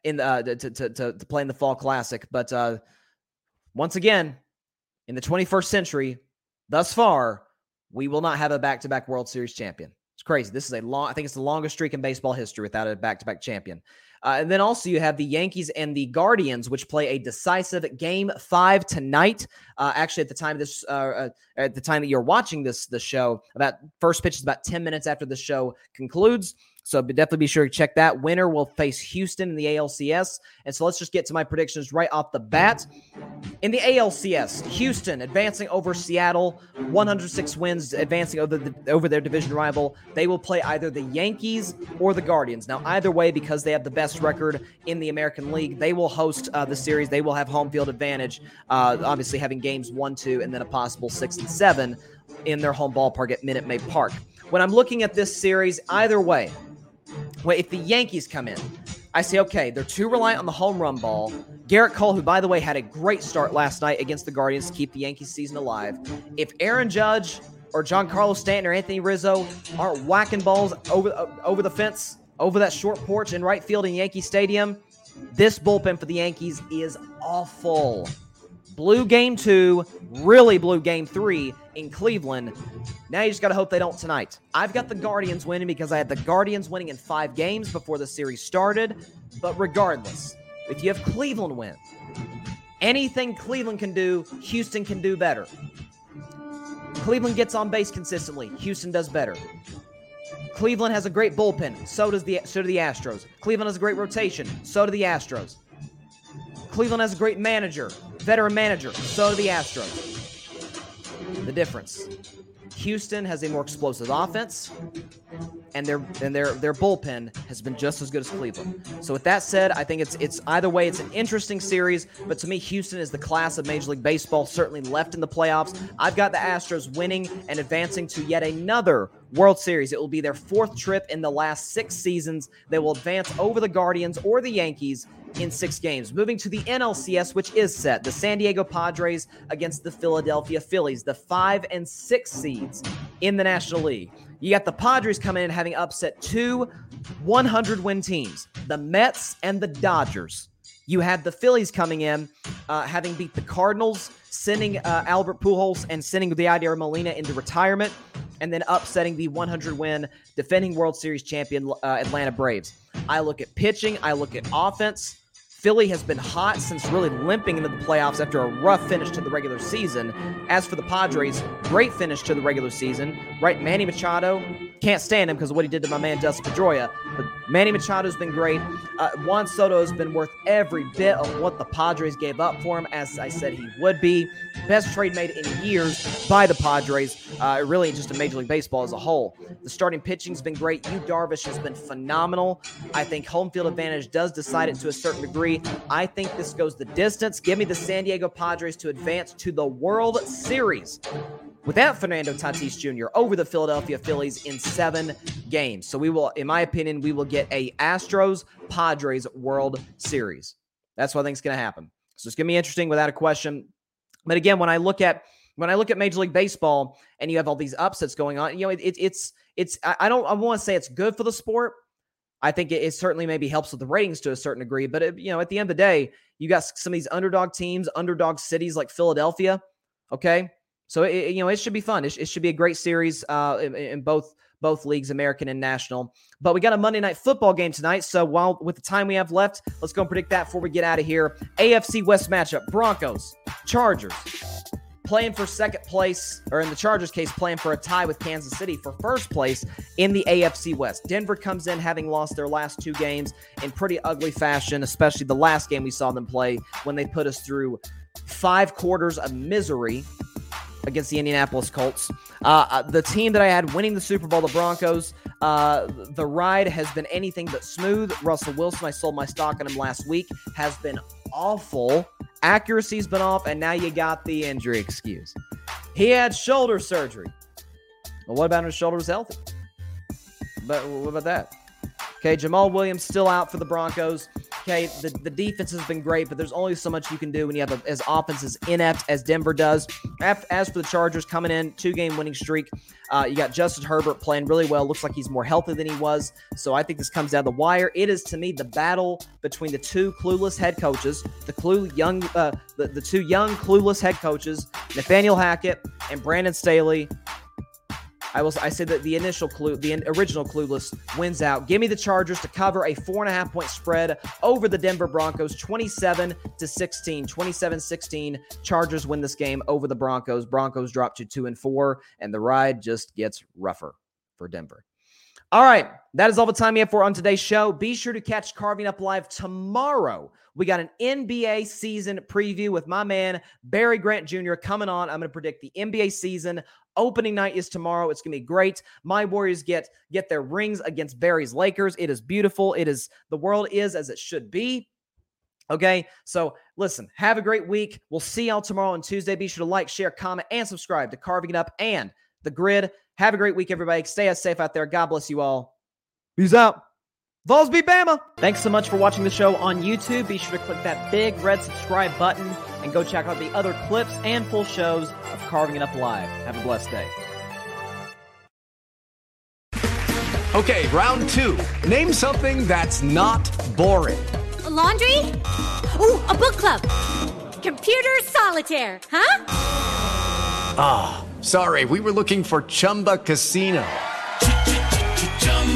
[0.04, 2.26] in the, uh, to, to, to, to play in the Fall Classic.
[2.30, 2.78] But uh,
[3.74, 4.38] once again,
[5.06, 6.16] in the 21st century,
[6.70, 7.42] thus far,
[7.92, 9.92] we will not have a back to back World Series champion.
[10.16, 10.50] It's crazy.
[10.50, 12.96] This is a long, I think it's the longest streak in baseball history without a
[12.96, 13.82] back to back champion.
[14.22, 17.96] Uh, and then also you have the Yankees and the Guardians, which play a decisive
[17.96, 19.46] game five tonight.
[19.78, 22.86] Uh, actually, at the time this, uh, uh at the time that you're watching this,
[22.86, 26.54] the show, about first pitch is about 10 minutes after the show concludes.
[26.82, 28.20] So definitely be sure to check that.
[28.20, 30.40] Winner will face Houston in the ALCS.
[30.64, 32.86] And so let's just get to my predictions right off the bat.
[33.62, 39.52] In the ALCS, Houston advancing over Seattle, 106 wins, advancing over, the, over their division
[39.52, 39.96] rival.
[40.14, 42.66] They will play either the Yankees or the Guardians.
[42.66, 46.08] Now, either way, because they have the best record in the American League, they will
[46.08, 47.08] host uh, the series.
[47.08, 50.66] They will have home field advantage, uh, obviously having games one, two, and then a
[50.66, 51.96] possible six and seven
[52.46, 54.12] in their home ballpark at Minute Maid Park.
[54.50, 56.50] When I'm looking at this series, either way,
[57.44, 58.58] well, if the Yankees come in,
[59.12, 61.32] I say, okay, they're too reliant on the home run ball.
[61.66, 64.70] Gerrit Cole, who, by the way, had a great start last night against the Guardians
[64.70, 65.98] to keep the Yankees season alive.
[66.36, 67.40] If Aaron Judge
[67.72, 69.46] or Giancarlo Stanton or Anthony Rizzo
[69.78, 71.12] aren't whacking balls over,
[71.44, 74.76] over the fence, over that short porch in right field in Yankee Stadium,
[75.32, 78.08] this bullpen for the Yankees is awful.
[78.76, 82.52] Blew game two, really blew game three in Cleveland.
[83.08, 84.38] Now you just got to hope they don't tonight.
[84.54, 87.98] I've got the Guardians winning because I had the Guardians winning in five games before
[87.98, 88.96] the series started.
[89.40, 90.36] But regardless,
[90.68, 91.76] if you have Cleveland win,
[92.80, 95.46] anything Cleveland can do, Houston can do better.
[96.94, 98.50] Cleveland gets on base consistently.
[98.58, 99.36] Houston does better.
[100.54, 101.86] Cleveland has a great bullpen.
[101.88, 103.24] So does the so do the Astros.
[103.40, 104.46] Cleveland has a great rotation.
[104.64, 105.56] So do the Astros.
[106.70, 108.92] Cleveland has a great manager, veteran manager.
[108.92, 110.19] So do the Astros.
[111.44, 112.08] The difference.
[112.76, 114.70] Houston has a more explosive offense,
[115.74, 118.82] and their and their their bullpen has been just as good as Cleveland.
[119.00, 122.06] So with that said, I think it's it's either way, it's an interesting series.
[122.26, 125.28] But to me, Houston is the class of Major League Baseball, certainly left in the
[125.28, 125.78] playoffs.
[125.98, 129.92] I've got the Astros winning and advancing to yet another World Series.
[129.92, 132.50] It will be their fourth trip in the last six seasons.
[132.68, 135.06] They will advance over the Guardians or the Yankees
[135.38, 136.12] in six games.
[136.12, 141.02] Moving to the NLCS, which is set, the San Diego Padres against the Philadelphia Phillies,
[141.02, 142.82] the five and six seeds
[143.20, 144.10] in the National League.
[144.40, 146.64] You got the Padres coming in having upset two
[147.24, 150.48] 100 win teams, the Mets and the Dodgers.
[150.86, 152.28] You had the Phillies coming in,
[152.68, 157.32] uh, having beat the Cardinals, sending uh, Albert Pujols and sending the Yadier Molina into
[157.34, 157.92] retirement,
[158.40, 162.72] and then upsetting the 100 win defending World Series champion uh, Atlanta Braves.
[163.08, 165.16] I look at pitching, I look at offense.
[165.60, 169.20] Philly has been hot since really limping into the playoffs after a rough finish to
[169.20, 170.14] the regular season.
[170.48, 173.14] As for the Padres, great finish to the regular season.
[173.42, 174.42] Right, Manny Machado,
[174.80, 176.90] can't stand him because of what he did to my man Dustin Pedroia.
[177.14, 178.62] But Manny Machado's been great.
[178.98, 182.78] Uh, Juan Soto has been worth every bit of what the Padres gave up for
[182.78, 184.26] him, as I said he would be.
[184.66, 187.28] Best trade made in years by the Padres.
[187.38, 189.36] Uh, really, just a Major League Baseball as a whole.
[189.62, 190.90] The starting pitching's been great.
[190.90, 192.62] Yu Darvish has been phenomenal.
[192.94, 195.49] I think home field advantage does decide it to a certain degree
[195.88, 197.40] I think this goes the distance.
[197.40, 201.00] Give me the San Diego Padres to advance to the World Series
[201.64, 203.06] without Fernando Tatis Jr.
[203.14, 205.14] over the Philadelphia Phillies in seven
[205.48, 205.88] games.
[205.88, 210.54] So we will, in my opinion, we will get a Astros Padres World Series.
[210.96, 211.90] That's what I think is going to happen.
[212.16, 213.66] So it's going to be interesting without a question.
[214.26, 215.22] But again, when I look at
[215.56, 218.58] when I look at Major League Baseball and you have all these upsets going on,
[218.58, 221.24] you know, it, it, it's it's I don't I want to say it's good for
[221.24, 221.74] the sport.
[222.42, 225.02] I think it, it, certainly maybe helps with the ratings to a certain degree, but
[225.02, 227.52] it, you know, at the end of the day, you got some of these underdog
[227.52, 229.60] teams, underdog cities like Philadelphia.
[230.12, 230.50] Okay,
[230.86, 232.04] so it, you know it should be fun.
[232.04, 235.60] It, it should be a great series uh, in, in both both leagues, American and
[235.60, 236.14] national.
[236.40, 238.04] But we got a Monday night football game tonight.
[238.04, 240.68] So while with the time we have left, let's go and predict that before we
[240.68, 241.36] get out of here.
[241.58, 243.34] AFC West matchup: Broncos,
[243.66, 244.12] Chargers
[245.10, 248.56] playing for second place, or in the Chargers' case, playing for a tie with Kansas
[248.56, 251.02] City for first place in the AFC West.
[251.08, 253.32] Denver comes in having lost their last two games
[253.64, 257.26] in pretty ugly fashion, especially the last game we saw them play when they put
[257.26, 257.80] us through
[258.24, 260.04] five quarters of misery
[260.86, 262.08] against the Indianapolis Colts.
[262.44, 266.24] Uh, uh the team that I had winning the Super Bowl, the Broncos, uh, the
[266.24, 268.12] ride has been anything but smooth.
[268.22, 271.00] Russell Wilson, I sold my stock on him last week, has been
[271.32, 272.08] awful.
[272.42, 275.34] Accuracy's been off, and now you got the injury excuse.
[275.94, 277.26] He had shoulder surgery.
[278.26, 279.36] Well, what about his shoulder was healthy?
[280.66, 281.54] But what about that?
[282.18, 284.28] Okay, Jamal Williams still out for the Broncos.
[284.70, 287.48] Okay, the, the defense has been great, but there's only so much you can do
[287.48, 289.88] when you have a, as offense as inept as Denver does.
[290.20, 292.70] As for the Chargers coming in, two game winning streak,
[293.10, 294.86] uh, you got Justin Herbert playing really well.
[294.86, 296.32] Looks like he's more healthy than he was.
[296.54, 297.90] So I think this comes down the wire.
[297.96, 302.22] It is to me the battle between the two clueless head coaches, the clue young,
[302.36, 307.08] uh, the, the two young clueless head coaches, Nathaniel Hackett and Brandon Staley.
[308.34, 308.52] I will.
[308.60, 311.66] I say that the initial clue, the original clueless, wins out.
[311.66, 314.78] Give me the Chargers to cover a four and a half point spread over the
[314.78, 317.26] Denver Broncos, 27 to 16.
[317.26, 318.38] 27-16.
[318.62, 320.46] Chargers win this game over the Broncos.
[320.46, 323.94] Broncos drop to two and four, and the ride just gets rougher
[324.36, 324.84] for Denver.
[325.52, 327.72] All right, that is all the time we have for on today's show.
[327.72, 330.30] Be sure to catch Carving Up Live tomorrow.
[330.54, 334.54] We got an NBA season preview with my man Barry Grant Jr.
[334.54, 335.08] coming on.
[335.08, 336.62] I'm going to predict the NBA season.
[336.96, 338.10] Opening night is tomorrow.
[338.10, 338.82] It's going to be great.
[339.04, 341.94] My Warriors get get their rings against Barry's Lakers.
[341.98, 342.74] It is beautiful.
[342.74, 344.88] It is the world is as it should be.
[345.70, 348.00] Okay, so listen, have a great week.
[348.10, 349.36] We'll see y'all tomorrow on Tuesday.
[349.36, 352.10] Be sure to like, share, comment, and subscribe to Carving It Up and
[352.42, 352.90] The GRYD.
[353.18, 354.02] Have a great week, everybody.
[354.02, 354.86] Stay safe out there.
[354.86, 355.78] God bless you all.
[356.36, 356.82] Peace out.
[357.46, 358.18] Vols beat Bama.
[358.38, 360.26] Thanks so much for watching the show on YouTube.
[360.26, 363.72] Be sure to click that big red subscribe button and go check out the other
[363.88, 366.28] clips and full shows of Carving It Up Live.
[366.46, 367.08] Have a blessed day.
[370.54, 371.58] Okay, round two.
[371.88, 374.18] Name something that's not boring.
[374.64, 375.18] A laundry?
[376.00, 376.82] Ooh, a book club.
[377.62, 379.44] Computer solitaire, huh?
[380.78, 381.24] Ah.
[381.42, 383.82] Sorry, we were looking for Chumba Casino.